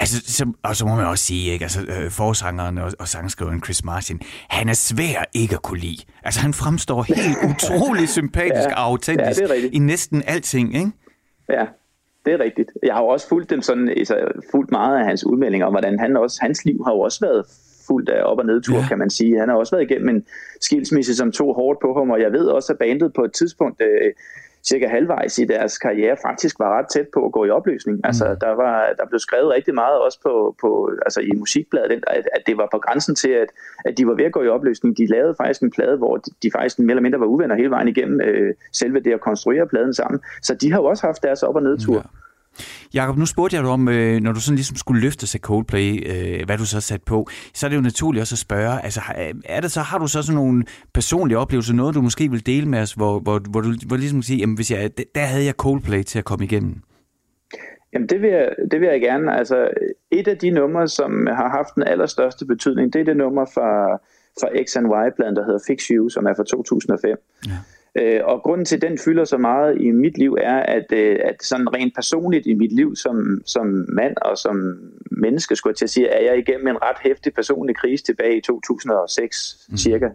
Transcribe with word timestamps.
Altså, 0.00 0.32
så, 0.32 0.52
og 0.62 0.76
så 0.76 0.86
må 0.86 0.94
man 0.94 1.06
også 1.06 1.24
sige, 1.24 1.52
ikke? 1.52 1.62
Altså, 1.62 1.80
øh, 1.88 2.10
forsangeren 2.10 2.78
og, 2.78 2.92
og 2.98 3.08
sangskriveren 3.08 3.62
Chris 3.64 3.84
Martin, 3.84 4.20
han 4.48 4.68
er 4.68 4.72
svær 4.74 5.24
ikke 5.34 5.54
at 5.54 5.62
kunne 5.62 5.80
lide. 5.80 6.02
Altså, 6.22 6.40
han 6.40 6.54
fremstår 6.54 7.02
helt 7.02 7.38
utrolig 7.50 8.08
sympatisk 8.08 8.68
Ja. 8.68 8.74
og 8.74 8.80
autentisk 8.84 9.40
Ja, 9.40 9.46
det 9.46 9.70
i 9.72 9.78
næsten 9.78 10.22
alting, 10.26 10.74
ikke? 10.74 10.90
Ja, 11.48 11.64
det 12.26 12.32
er 12.32 12.40
rigtigt. 12.40 12.70
Jeg 12.82 12.94
har 12.94 13.02
jo 13.02 13.08
også 13.08 13.28
fulgt 13.28 13.50
dem 13.50 13.62
sådan, 13.62 13.88
altså, 13.88 14.16
fulgt 14.50 14.70
meget 14.70 14.98
af 14.98 15.04
hans 15.04 15.26
udmeldinger 15.26 15.66
om, 15.66 15.72
hvordan 15.72 15.98
han 15.98 16.16
også, 16.16 16.38
hans 16.42 16.64
liv 16.64 16.84
har 16.86 16.92
jo 16.92 17.00
også 17.00 17.20
været 17.20 17.44
fuldt 17.86 18.08
af 18.08 18.22
op- 18.24 18.38
og 18.38 18.46
nedtur, 18.46 18.74
Ja. 18.74 18.80
ja. 18.80 18.88
kan 18.88 18.98
man 18.98 19.10
sige. 19.10 19.38
Han 19.40 19.48
har 19.48 19.56
også 19.56 19.76
været 19.76 19.90
igennem 19.90 20.08
en 20.08 20.24
skilsmisse, 20.60 21.16
som 21.16 21.32
tog 21.32 21.54
hårdt 21.54 21.80
på 21.80 21.94
ham, 21.94 22.10
og 22.10 22.20
jeg 22.20 22.32
ved 22.32 22.46
også, 22.46 22.72
at 22.72 22.78
bandet 22.78 23.12
på 23.12 23.24
et 23.24 23.32
tidspunkt, 23.32 23.82
øh, 23.82 24.12
cirka 24.64 24.88
halvvejs 24.88 25.38
i 25.38 25.44
deres 25.44 25.78
karriere, 25.78 26.16
faktisk 26.26 26.58
var 26.58 26.78
ret 26.78 26.86
tæt 26.88 27.08
på 27.14 27.26
at 27.26 27.32
gå 27.32 27.44
i 27.44 27.50
opløsning. 27.50 28.00
Altså, 28.04 28.36
der, 28.40 28.50
var, 28.50 28.92
der 28.98 29.06
blev 29.06 29.18
skrevet 29.18 29.52
rigtig 29.54 29.74
meget 29.74 29.98
også 29.98 30.18
på, 30.22 30.56
på, 30.60 30.90
altså 31.06 31.20
i 31.20 31.30
musikbladet, 31.36 32.04
at, 32.06 32.28
at 32.36 32.42
det 32.46 32.56
var 32.56 32.68
på 32.72 32.78
grænsen 32.78 33.14
til, 33.14 33.28
at, 33.28 33.48
at 33.84 33.98
de 33.98 34.06
var 34.06 34.14
ved 34.14 34.24
at 34.24 34.32
gå 34.32 34.42
i 34.42 34.48
opløsning. 34.48 34.96
De 34.96 35.06
lavede 35.06 35.34
faktisk 35.34 35.62
en 35.62 35.70
plade, 35.70 35.96
hvor 35.96 36.16
de, 36.16 36.30
de 36.42 36.50
faktisk 36.50 36.78
mere 36.78 36.90
eller 36.90 37.02
mindre 37.02 37.20
var 37.20 37.26
uvenner 37.26 37.54
hele 37.54 37.70
vejen 37.70 37.88
igennem 37.88 38.20
øh, 38.20 38.54
selve 38.72 39.00
det 39.00 39.12
at 39.12 39.20
konstruere 39.20 39.66
pladen 39.66 39.94
sammen. 39.94 40.20
Så 40.42 40.54
de 40.54 40.72
har 40.72 40.78
jo 40.78 40.84
også 40.84 41.06
haft 41.06 41.22
deres 41.22 41.42
op- 41.42 41.56
og 41.56 41.62
nedtur. 41.62 41.94
Ja. 41.94 42.02
Jakob, 42.94 43.16
nu 43.18 43.26
spurgte 43.26 43.56
jeg 43.56 43.62
dig 43.64 43.70
om, 43.72 43.88
øh, 43.88 44.20
når 44.20 44.32
du 44.32 44.40
sådan 44.40 44.56
ligesom 44.56 44.76
skulle 44.76 45.00
løfte 45.02 45.26
sig 45.26 45.40
Coldplay, 45.40 46.02
øh, 46.06 46.46
hvad 46.46 46.58
du 46.58 46.66
så 46.66 46.80
sat 46.80 47.02
på, 47.02 47.28
så 47.54 47.66
er 47.66 47.68
det 47.68 47.76
jo 47.76 47.80
naturligt 47.82 48.20
også 48.20 48.34
at 48.34 48.38
spørge, 48.38 48.84
altså 48.84 49.00
har- 49.00 49.32
er 49.44 49.60
det 49.60 49.72
så, 49.72 49.80
har 49.80 49.98
du 49.98 50.06
så 50.06 50.22
sådan 50.22 50.34
nogle 50.34 50.64
personlige 50.94 51.38
oplevelser, 51.38 51.74
noget 51.74 51.94
du 51.94 52.02
måske 52.02 52.30
vil 52.30 52.46
dele 52.46 52.66
med 52.68 52.78
os, 52.80 52.92
hvor, 52.92 53.18
hvor, 53.20 53.40
hvor 53.50 53.60
du 53.60 53.74
hvor 53.86 53.96
ligesom 53.96 54.22
siger, 54.22 54.38
jamen 54.38 54.56
hvis 54.56 54.70
jeg, 54.70 54.90
der 55.14 55.20
havde 55.20 55.44
jeg 55.44 55.54
Coldplay 55.54 56.02
til 56.02 56.18
at 56.18 56.24
komme 56.24 56.44
igennem? 56.44 56.76
Jamen 57.92 58.08
det 58.08 58.22
vil, 58.22 58.30
jeg, 58.30 58.48
det 58.70 58.80
vil 58.80 58.88
jeg 58.88 59.00
gerne. 59.00 59.36
Altså, 59.38 59.68
et 60.10 60.28
af 60.28 60.38
de 60.38 60.50
numre, 60.50 60.88
som 60.88 61.26
har 61.26 61.48
haft 61.48 61.74
den 61.74 61.82
allerstørste 61.82 62.46
betydning, 62.46 62.92
det 62.92 63.00
er 63.00 63.04
det 63.04 63.16
nummer 63.16 63.44
fra, 63.54 63.92
fra 64.40 64.48
X 64.66 64.76
and 64.76 64.86
Y-pladen, 64.86 65.36
der 65.36 65.44
hedder 65.44 65.58
Fix 65.66 65.82
You, 65.90 66.08
som 66.08 66.26
er 66.26 66.34
fra 66.36 66.44
2005. 66.44 67.16
Ja. 67.46 67.50
Øh, 67.98 68.20
og 68.24 68.42
grunden 68.42 68.64
til, 68.64 68.76
at 68.76 68.82
den 68.82 68.98
fylder 68.98 69.24
så 69.24 69.38
meget 69.38 69.80
i 69.80 69.90
mit 69.90 70.18
liv, 70.18 70.36
er, 70.40 70.60
at, 70.60 70.92
øh, 70.92 71.18
at 71.24 71.36
sådan 71.42 71.74
rent 71.74 71.94
personligt 71.94 72.46
i 72.46 72.54
mit 72.54 72.72
liv 72.72 72.96
som, 72.96 73.42
som 73.46 73.66
mand 73.88 74.16
og 74.22 74.38
som 74.38 74.78
menneske, 75.10 75.56
skulle 75.56 75.70
jeg 75.70 75.76
til 75.76 75.84
at 75.84 75.90
sige, 75.90 76.08
er 76.08 76.22
jeg 76.30 76.38
igennem 76.38 76.68
en 76.68 76.82
ret 76.82 76.96
hæftig 77.00 77.34
personlig 77.34 77.76
krise 77.76 78.04
tilbage 78.04 78.36
i 78.36 78.40
2006 78.40 79.66
mm. 79.70 79.76
cirka. 79.76 80.08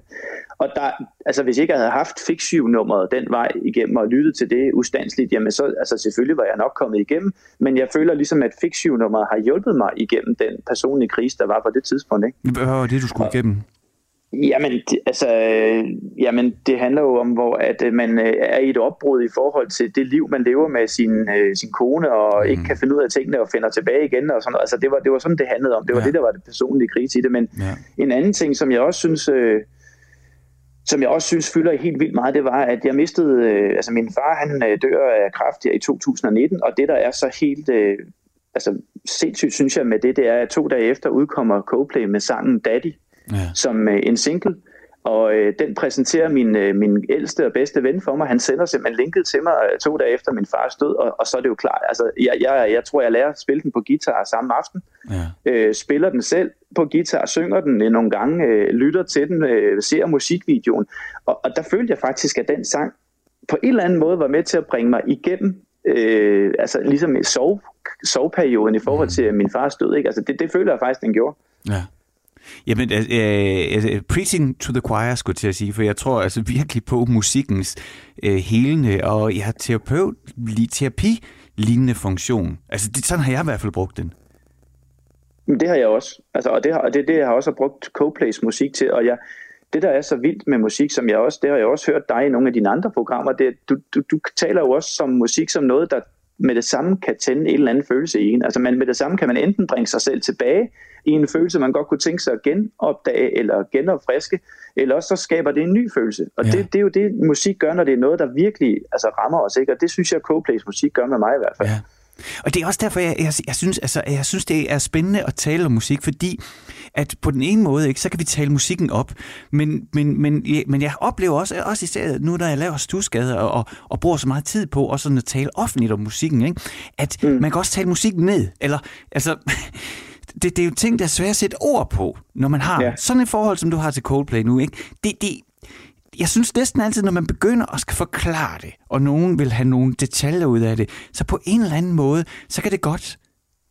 Og 0.57 0.69
der, 0.75 0.91
altså 1.25 1.43
hvis 1.43 1.57
ikke 1.57 1.73
jeg 1.73 1.79
havde 1.79 1.91
haft 1.91 2.19
Fix 2.27 2.49
You-nummeret 2.49 3.07
den 3.11 3.25
vej 3.29 3.51
igennem 3.65 3.95
og 3.95 4.07
lyttet 4.07 4.37
til 4.37 4.49
det 4.49 4.71
ustandsligt, 4.73 5.31
jamen 5.31 5.51
så 5.51 5.73
altså 5.79 5.97
selvfølgelig 5.97 6.37
var 6.37 6.43
jeg 6.43 6.57
nok 6.57 6.71
kommet 6.75 6.99
igennem, 6.99 7.33
men 7.59 7.77
jeg 7.77 7.87
føler 7.93 8.13
ligesom, 8.13 8.43
at 8.43 8.51
Fix 8.61 8.77
You-nummeret 8.77 9.27
har 9.31 9.39
hjulpet 9.43 9.75
mig 9.75 9.89
igennem 9.97 10.35
den 10.35 10.53
personlige 10.67 11.09
krise, 11.09 11.37
der 11.37 11.45
var 11.45 11.61
på 11.65 11.69
det 11.73 11.83
tidspunkt. 11.83 12.25
Ikke? 12.25 12.37
Hvad 12.43 12.65
var 12.65 12.87
det, 12.87 13.01
du 13.01 13.07
skulle 13.07 13.29
igennem? 13.33 13.55
Jamen, 14.43 14.71
det, 14.71 14.99
altså, 15.05 15.27
øh, 15.27 15.85
jamen, 16.17 16.55
det 16.67 16.79
handler 16.79 17.01
jo 17.01 17.15
om, 17.15 17.31
hvor 17.31 17.55
at 17.55 17.83
øh, 17.85 17.93
man 17.93 18.19
øh, 18.19 18.33
er 18.39 18.59
i 18.59 18.69
et 18.69 18.77
opbrud 18.77 19.23
i 19.23 19.27
forhold 19.33 19.69
til 19.69 19.95
det 19.95 20.07
liv, 20.07 20.29
man 20.29 20.43
lever 20.43 20.67
med 20.67 20.87
sin, 20.87 21.29
øh, 21.29 21.55
sin 21.55 21.71
kone, 21.71 22.11
og 22.11 22.43
mm. 22.43 22.51
ikke 22.51 22.63
kan 22.63 22.77
finde 22.77 22.95
ud 22.95 23.03
af 23.03 23.09
tingene 23.09 23.41
og 23.41 23.49
finder 23.51 23.69
tilbage 23.69 24.05
igen. 24.05 24.31
Og 24.31 24.41
sådan 24.41 24.51
noget. 24.51 24.63
Altså, 24.63 24.77
det 24.77 24.91
var, 24.91 24.99
det 24.99 25.11
var 25.11 25.19
sådan, 25.19 25.37
det 25.37 25.47
handlede 25.47 25.75
om. 25.77 25.85
Det 25.87 25.95
var 25.95 26.01
Ja. 26.01 26.05
det, 26.05 26.13
der 26.13 26.21
var 26.21 26.31
det 26.31 26.43
personlige 26.43 26.89
krise 26.89 27.19
i 27.19 27.21
det. 27.21 27.31
Men 27.31 27.49
Ja. 27.59 28.03
en 28.03 28.11
anden 28.11 28.33
ting, 28.33 28.55
som 28.55 28.71
jeg 28.71 28.79
også 28.79 28.99
synes... 28.99 29.29
Øh, 29.29 29.61
som 30.87 31.01
jeg 31.01 31.09
også 31.09 31.27
synes 31.27 31.53
fylder 31.53 31.77
helt 31.77 31.99
vildt 31.99 32.15
meget, 32.15 32.35
det 32.35 32.43
var, 32.43 32.61
at 32.65 32.85
jeg 32.85 32.95
mistede, 32.95 33.49
øh, 33.49 33.69
altså 33.69 33.91
min 33.91 34.09
far, 34.13 34.35
han 34.35 34.63
øh, 34.63 34.77
dør 34.81 35.09
af 35.09 35.31
kræft 35.33 35.65
i 35.75 35.79
2019, 35.79 36.63
og 36.63 36.71
det 36.77 36.87
der 36.87 36.93
er 36.93 37.11
så 37.11 37.37
helt, 37.41 37.69
øh, 37.69 37.97
altså 38.55 38.77
sindssygt 39.09 39.53
synes 39.53 39.77
jeg 39.77 39.87
med 39.87 39.99
det, 39.99 40.15
det 40.15 40.27
er, 40.27 40.37
at 40.41 40.49
to 40.49 40.67
dage 40.67 40.83
efter 40.83 41.09
udkommer 41.09 41.61
Coldplay 41.61 42.03
med 42.05 42.19
sangen 42.19 42.59
Daddy, 42.59 42.93
Ja. 43.31 43.49
som 43.53 43.87
øh, 43.87 43.99
en 44.03 44.17
single, 44.17 44.55
og 45.05 45.35
øh, 45.35 45.53
den 45.59 45.75
præsenterer 45.75 46.29
min, 46.29 46.55
øh, 46.55 46.75
min 46.75 47.05
ældste 47.09 47.45
og 47.45 47.53
bedste 47.53 47.83
ven 47.83 48.01
for 48.01 48.15
mig. 48.15 48.27
Han 48.27 48.39
sender 48.39 48.65
simpelthen 48.65 48.97
linket 48.97 49.27
til 49.27 49.43
mig 49.43 49.53
øh, 49.73 49.79
to 49.79 49.97
dage 49.97 50.13
efter 50.13 50.31
min 50.31 50.45
fars 50.45 50.75
død, 50.75 50.95
og, 50.95 51.15
og 51.19 51.27
så 51.27 51.37
er 51.37 51.41
det 51.41 51.49
jo 51.49 51.55
klart. 51.55 51.81
Altså, 51.89 52.11
jeg, 52.19 52.33
jeg, 52.41 52.71
jeg 52.71 52.83
tror, 52.85 53.01
jeg 53.01 53.11
lærer 53.11 53.29
at 53.29 53.39
spille 53.39 53.61
den 53.61 53.71
på 53.71 53.83
guitar 53.87 54.23
samme 54.23 54.53
aften. 54.53 54.81
Ja. 55.11 55.51
Øh, 55.51 55.73
spiller 55.73 56.09
den 56.09 56.21
selv 56.21 56.51
på 56.75 56.85
guitar, 56.91 57.25
synger 57.25 57.61
den 57.61 57.81
øh, 57.81 57.91
nogle 57.91 58.09
gange, 58.09 58.45
øh, 58.45 58.67
lytter 58.67 59.03
til 59.03 59.27
den, 59.27 59.43
øh, 59.43 59.81
ser 59.81 60.05
musikvideoen. 60.05 60.85
Og, 61.25 61.45
og 61.45 61.51
der 61.55 61.63
følte 61.71 61.91
jeg 61.91 61.99
faktisk, 61.99 62.37
at 62.37 62.47
den 62.47 62.65
sang 62.65 62.93
på 63.47 63.57
en 63.63 63.69
eller 63.69 63.83
anden 63.83 63.99
måde 63.99 64.19
var 64.19 64.27
med 64.27 64.43
til 64.43 64.57
at 64.57 64.65
bringe 64.65 64.89
mig 64.89 65.01
igennem 65.07 65.61
øh, 65.85 66.53
altså 66.59 66.81
ligesom 66.81 67.23
sove, 67.23 67.59
soveperioden 68.03 68.75
i 68.75 68.79
forhold 68.79 69.09
til 69.09 69.33
min 69.33 69.49
fars 69.49 69.75
død. 69.75 69.95
Ikke? 69.95 70.07
Altså, 70.07 70.21
det, 70.21 70.39
det 70.39 70.51
føler 70.51 70.71
jeg 70.71 70.79
faktisk, 70.79 71.01
den 71.01 71.13
gjorde. 71.13 71.35
Ja. 71.69 71.83
Jamen, 72.67 72.91
altså, 72.91 73.11
øh, 73.13 73.95
øh, 73.95 74.01
preaching 74.01 74.59
to 74.59 74.71
the 74.71 74.81
choir, 74.87 75.15
skulle 75.15 75.33
jeg 75.33 75.37
til 75.37 75.47
at 75.47 75.55
sige, 75.55 75.73
for 75.73 75.83
jeg 75.83 75.97
tror 75.97 76.21
altså 76.21 76.43
virkelig 76.47 76.85
på 76.85 77.05
musikkens 77.05 77.75
øh, 78.23 78.35
helende 78.35 78.99
og 79.03 79.33
ja, 79.33 79.51
terapeut, 79.59 80.15
terapi-lignende 80.71 81.95
funktion. 81.95 82.59
Altså, 82.69 82.89
det, 82.95 83.05
sådan 83.05 83.23
har 83.23 83.31
jeg 83.31 83.41
i 83.41 83.45
hvert 83.45 83.61
fald 83.61 83.73
brugt 83.73 83.97
den. 83.97 84.13
Men 85.47 85.59
det 85.59 85.67
har 85.67 85.75
jeg 85.75 85.87
også. 85.87 86.21
Altså, 86.33 86.49
og 86.49 86.63
det, 86.63 86.73
har, 86.73 86.79
og 86.79 86.93
det 86.93 87.01
er 87.01 87.05
det, 87.05 87.17
jeg 87.17 87.27
har 87.27 87.33
også 87.33 87.49
har 87.51 87.55
brugt 87.55 87.85
Coplays 87.93 88.43
musik 88.43 88.73
til. 88.73 88.93
Og 88.93 89.05
jeg, 89.05 89.17
det, 89.73 89.81
der 89.81 89.89
er 89.89 90.01
så 90.01 90.15
vildt 90.15 90.43
med 90.47 90.57
musik, 90.57 90.91
som 90.91 91.09
jeg 91.09 91.17
også, 91.17 91.39
det 91.41 91.49
har 91.49 91.57
jeg 91.57 91.65
også 91.65 91.91
hørt 91.91 92.09
dig 92.09 92.25
i 92.25 92.29
nogle 92.29 92.47
af 92.47 92.53
dine 92.53 92.69
andre 92.69 92.91
programmer, 92.91 93.31
det 93.31 93.47
er, 93.47 93.51
du, 93.69 93.75
du, 93.95 94.01
du 94.11 94.19
taler 94.35 94.61
jo 94.61 94.71
også 94.71 94.89
som 94.95 95.09
musik 95.09 95.49
som 95.49 95.63
noget, 95.63 95.91
der 95.91 95.99
med 96.37 96.55
det 96.55 96.63
samme 96.63 96.97
kan 96.97 97.17
tænde 97.17 97.49
en 97.49 97.55
eller 97.55 97.69
anden 97.69 97.83
følelse 97.87 98.21
i 98.21 98.31
en. 98.31 98.43
Altså 98.43 98.59
man, 98.59 98.77
med 98.77 98.87
det 98.87 98.95
samme 98.95 99.17
kan 99.17 99.27
man 99.27 99.37
enten 99.37 99.67
bringe 99.67 99.87
sig 99.87 100.01
selv 100.01 100.21
tilbage 100.21 100.69
i 101.05 101.11
en 101.11 101.27
følelse, 101.27 101.59
man 101.59 101.71
godt 101.71 101.87
kunne 101.87 101.99
tænke 101.99 102.23
sig 102.23 102.33
at 102.33 102.41
genopdage 102.41 103.37
eller 103.39 103.63
genopfriske, 103.71 104.39
eller 104.75 104.95
også 104.95 105.07
så 105.07 105.15
skaber 105.15 105.51
det 105.51 105.63
en 105.63 105.73
ny 105.73 105.91
følelse. 105.93 106.25
Og 106.37 106.45
Ja. 106.45 106.51
det, 106.51 106.73
det 106.73 106.79
er 106.79 106.83
jo 106.83 106.87
det, 106.87 107.13
musik 107.27 107.59
gør, 107.59 107.73
når 107.73 107.83
det 107.83 107.93
er 107.93 107.97
noget, 107.97 108.19
der 108.19 108.25
virkelig 108.25 108.77
altså, 108.91 109.07
rammer 109.07 109.39
os. 109.39 109.55
Ikke? 109.55 109.71
Og 109.71 109.81
det 109.81 109.91
synes 109.91 110.11
jeg, 110.11 110.19
Coplays 110.21 110.65
musik 110.65 110.93
gør 110.93 111.05
med 111.05 111.17
mig 111.17 111.35
i 111.35 111.39
hvert 111.39 111.53
fald. 111.57 111.69
Ja. 111.69 111.79
Og 112.43 112.53
det 112.53 112.61
er 112.61 112.67
også 112.67 112.79
derfor, 112.81 112.99
jeg, 112.99 113.15
jeg, 113.19 113.33
jeg, 113.47 113.55
synes, 113.55 113.79
altså, 113.79 114.01
jeg 114.07 114.25
synes, 114.25 114.45
det 114.45 114.71
er 114.73 114.77
spændende 114.77 115.23
at 115.23 115.35
tale 115.35 115.65
om 115.65 115.71
musik, 115.71 116.01
fordi 116.03 116.39
at 116.93 117.15
på 117.21 117.31
den 117.31 117.41
ene 117.41 117.63
måde, 117.63 117.87
ikke, 117.87 118.01
så 118.01 118.09
kan 118.09 118.19
vi 118.19 118.23
tale 118.23 118.49
musikken 118.49 118.89
op, 118.89 119.11
men, 119.51 119.87
men, 119.93 120.21
men, 120.21 120.45
ja, 120.45 120.61
men 120.67 120.81
jeg 120.81 120.93
oplever 120.99 121.39
også, 121.39 121.63
også 121.65 121.83
især 121.83 122.17
nu, 122.19 122.37
når 122.37 122.45
jeg 122.45 122.57
laver 122.57 122.77
stusgade 122.77 123.39
og, 123.39 123.51
og, 123.51 123.65
og 123.89 123.99
bruger 123.99 124.17
så 124.17 124.27
meget 124.27 124.45
tid 124.45 124.67
på 124.67 124.85
også 124.85 125.03
sådan 125.03 125.17
at 125.17 125.25
tale 125.25 125.49
offentligt 125.55 125.91
om 125.91 125.99
musikken, 125.99 126.41
ikke, 126.41 126.61
at 126.97 127.17
mm. 127.23 127.29
man 127.29 127.51
kan 127.51 127.59
også 127.59 127.71
tale 127.71 127.89
musikken 127.89 128.25
ned. 128.25 128.47
Eller, 128.61 128.79
altså, 129.11 129.35
det, 130.41 130.55
det 130.55 130.59
er 130.59 130.65
jo 130.65 130.71
ting, 130.71 130.99
der 130.99 131.05
er 131.05 131.09
svært 131.09 131.29
at 131.29 131.35
sætte 131.35 131.61
ord 131.61 131.89
på, 131.89 132.17
når 132.35 132.47
man 132.47 132.61
har 132.61 132.83
ja. 132.83 132.95
Sådan 132.95 133.21
et 133.21 133.29
forhold, 133.29 133.57
som 133.57 133.71
du 133.71 133.77
har 133.77 133.91
til 133.91 134.03
Coldplay 134.03 134.41
nu. 134.41 134.59
Ikke? 134.59 134.77
Det, 135.03 135.21
det, 135.21 135.39
jeg 136.19 136.29
synes 136.29 136.55
næsten 136.55 136.81
altid, 136.81 137.03
når 137.03 137.11
man 137.11 137.27
begynder 137.27 137.65
at 137.73 137.79
skal 137.79 137.95
forklare 137.95 138.57
det, 138.61 138.73
og 138.89 139.01
nogen 139.01 139.39
vil 139.39 139.51
have 139.51 139.67
nogle 139.67 139.93
detaljer 139.93 140.45
ud 140.45 140.59
af 140.59 140.77
det, 140.77 140.89
så 141.13 141.23
på 141.23 141.39
en 141.45 141.61
eller 141.61 141.75
anden 141.75 141.91
måde, 141.91 142.25
så 142.49 142.61
kan 142.61 142.71
det 142.71 142.81
godt 142.81 143.19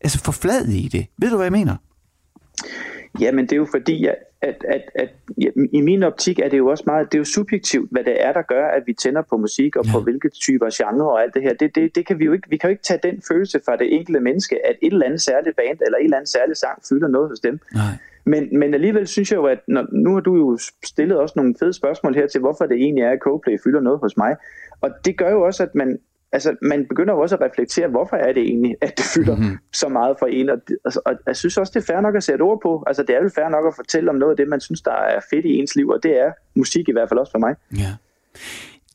altså 0.00 0.18
forflade 0.18 0.78
i 0.78 0.88
det. 0.88 1.06
Ved 1.18 1.30
du, 1.30 1.36
hvad 1.36 1.44
jeg 1.44 1.52
mener? 1.52 1.76
Jamen, 3.20 3.44
det 3.44 3.52
er 3.52 3.56
jo 3.56 3.66
fordi, 3.70 4.06
at, 4.06 4.16
at, 4.42 4.64
at, 4.68 4.82
at 4.94 5.08
ja, 5.42 5.48
i 5.72 5.80
min 5.80 6.02
optik 6.02 6.38
er 6.38 6.48
det 6.48 6.58
jo 6.58 6.66
også 6.66 6.84
meget, 6.86 7.12
det 7.12 7.18
er 7.18 7.20
jo 7.20 7.24
subjektivt, 7.24 7.90
hvad 7.90 8.04
det 8.04 8.24
er, 8.24 8.32
der 8.32 8.42
gør, 8.42 8.66
at 8.66 8.82
vi 8.86 8.92
tænder 8.92 9.22
på 9.22 9.36
musik 9.36 9.76
og 9.76 9.84
ja. 9.86 9.92
på 9.92 10.00
hvilke 10.00 10.28
typer 10.28 10.68
genre 10.74 11.10
og 11.10 11.22
alt 11.22 11.34
det 11.34 11.42
her. 11.42 11.54
Det, 11.54 11.74
det, 11.74 11.94
det 11.94 12.06
kan 12.06 12.18
vi 12.18 12.24
jo 12.24 12.32
ikke, 12.32 12.50
vi 12.50 12.56
kan 12.56 12.68
jo 12.68 12.70
ikke 12.70 12.82
tage 12.82 13.00
den 13.02 13.22
følelse 13.28 13.60
fra 13.64 13.76
det 13.76 13.94
enkelte 13.94 14.20
menneske, 14.20 14.66
at 14.66 14.76
et 14.82 14.92
eller 14.92 15.06
andet 15.06 15.22
særligt 15.22 15.56
band 15.56 15.78
eller 15.86 15.98
en 15.98 16.04
eller 16.04 16.16
anden 16.16 16.26
særlig 16.26 16.56
sang 16.56 16.82
fylder 16.88 17.08
noget 17.08 17.28
hos 17.28 17.40
dem. 17.40 17.60
Nej. 17.74 17.82
Men, 18.24 18.58
men 18.58 18.74
alligevel 18.74 19.06
synes 19.06 19.30
jeg 19.30 19.36
jo, 19.36 19.44
at 19.44 19.58
når, 19.68 19.86
nu 19.92 20.12
har 20.12 20.20
du 20.20 20.36
jo 20.36 20.58
stillet 20.84 21.18
også 21.18 21.32
nogle 21.36 21.54
fede 21.58 21.72
spørgsmål 21.72 22.14
her 22.14 22.26
til, 22.26 22.40
hvorfor 22.40 22.66
det 22.66 22.76
egentlig 22.76 23.04
er, 23.04 23.10
at 23.10 23.18
Coldplay 23.18 23.58
fylder 23.64 23.80
noget 23.80 23.98
hos 23.98 24.16
mig. 24.16 24.36
Og 24.80 24.90
det 25.04 25.18
gør 25.18 25.30
jo 25.30 25.42
også, 25.42 25.62
at 25.62 25.74
man, 25.74 25.98
altså, 26.34 26.56
man 26.62 26.86
begynder 26.88 27.14
jo 27.14 27.20
også 27.20 27.34
at 27.36 27.42
reflektere, 27.50 27.88
hvorfor 27.88 28.16
er 28.16 28.32
det 28.32 28.42
egentlig, 28.42 28.74
at 28.80 28.92
det 28.98 29.06
fylder 29.14 29.36
mm-hmm. 29.36 29.58
så 29.72 29.88
meget 29.88 30.16
for 30.18 30.26
en. 30.26 30.48
Og, 30.50 30.56
det- 30.68 30.78
altså, 30.84 31.00
og 31.06 31.12
jeg 31.26 31.36
synes 31.36 31.56
også, 31.58 31.70
det 31.74 31.80
er 31.82 31.92
fair 31.92 32.00
nok 32.00 32.16
at 32.16 32.24
sætte 32.24 32.42
ord 32.42 32.60
på. 32.62 32.84
Altså, 32.86 33.02
det 33.02 33.16
er 33.16 33.22
jo 33.22 33.30
fair 33.34 33.48
nok 33.48 33.64
at 33.66 33.74
fortælle 33.76 34.10
om 34.10 34.16
noget 34.16 34.32
af 34.32 34.36
det, 34.36 34.48
man 34.48 34.60
synes, 34.60 34.82
der 34.82 34.92
er 35.14 35.20
fedt 35.30 35.44
i 35.44 35.52
ens 35.58 35.76
liv, 35.76 35.88
og 35.88 36.00
det 36.02 36.12
er 36.24 36.30
musik 36.54 36.88
i 36.88 36.92
hvert 36.92 37.08
fald 37.08 37.20
også 37.20 37.32
for 37.32 37.38
mig. 37.38 37.54
Ja. 37.78 37.92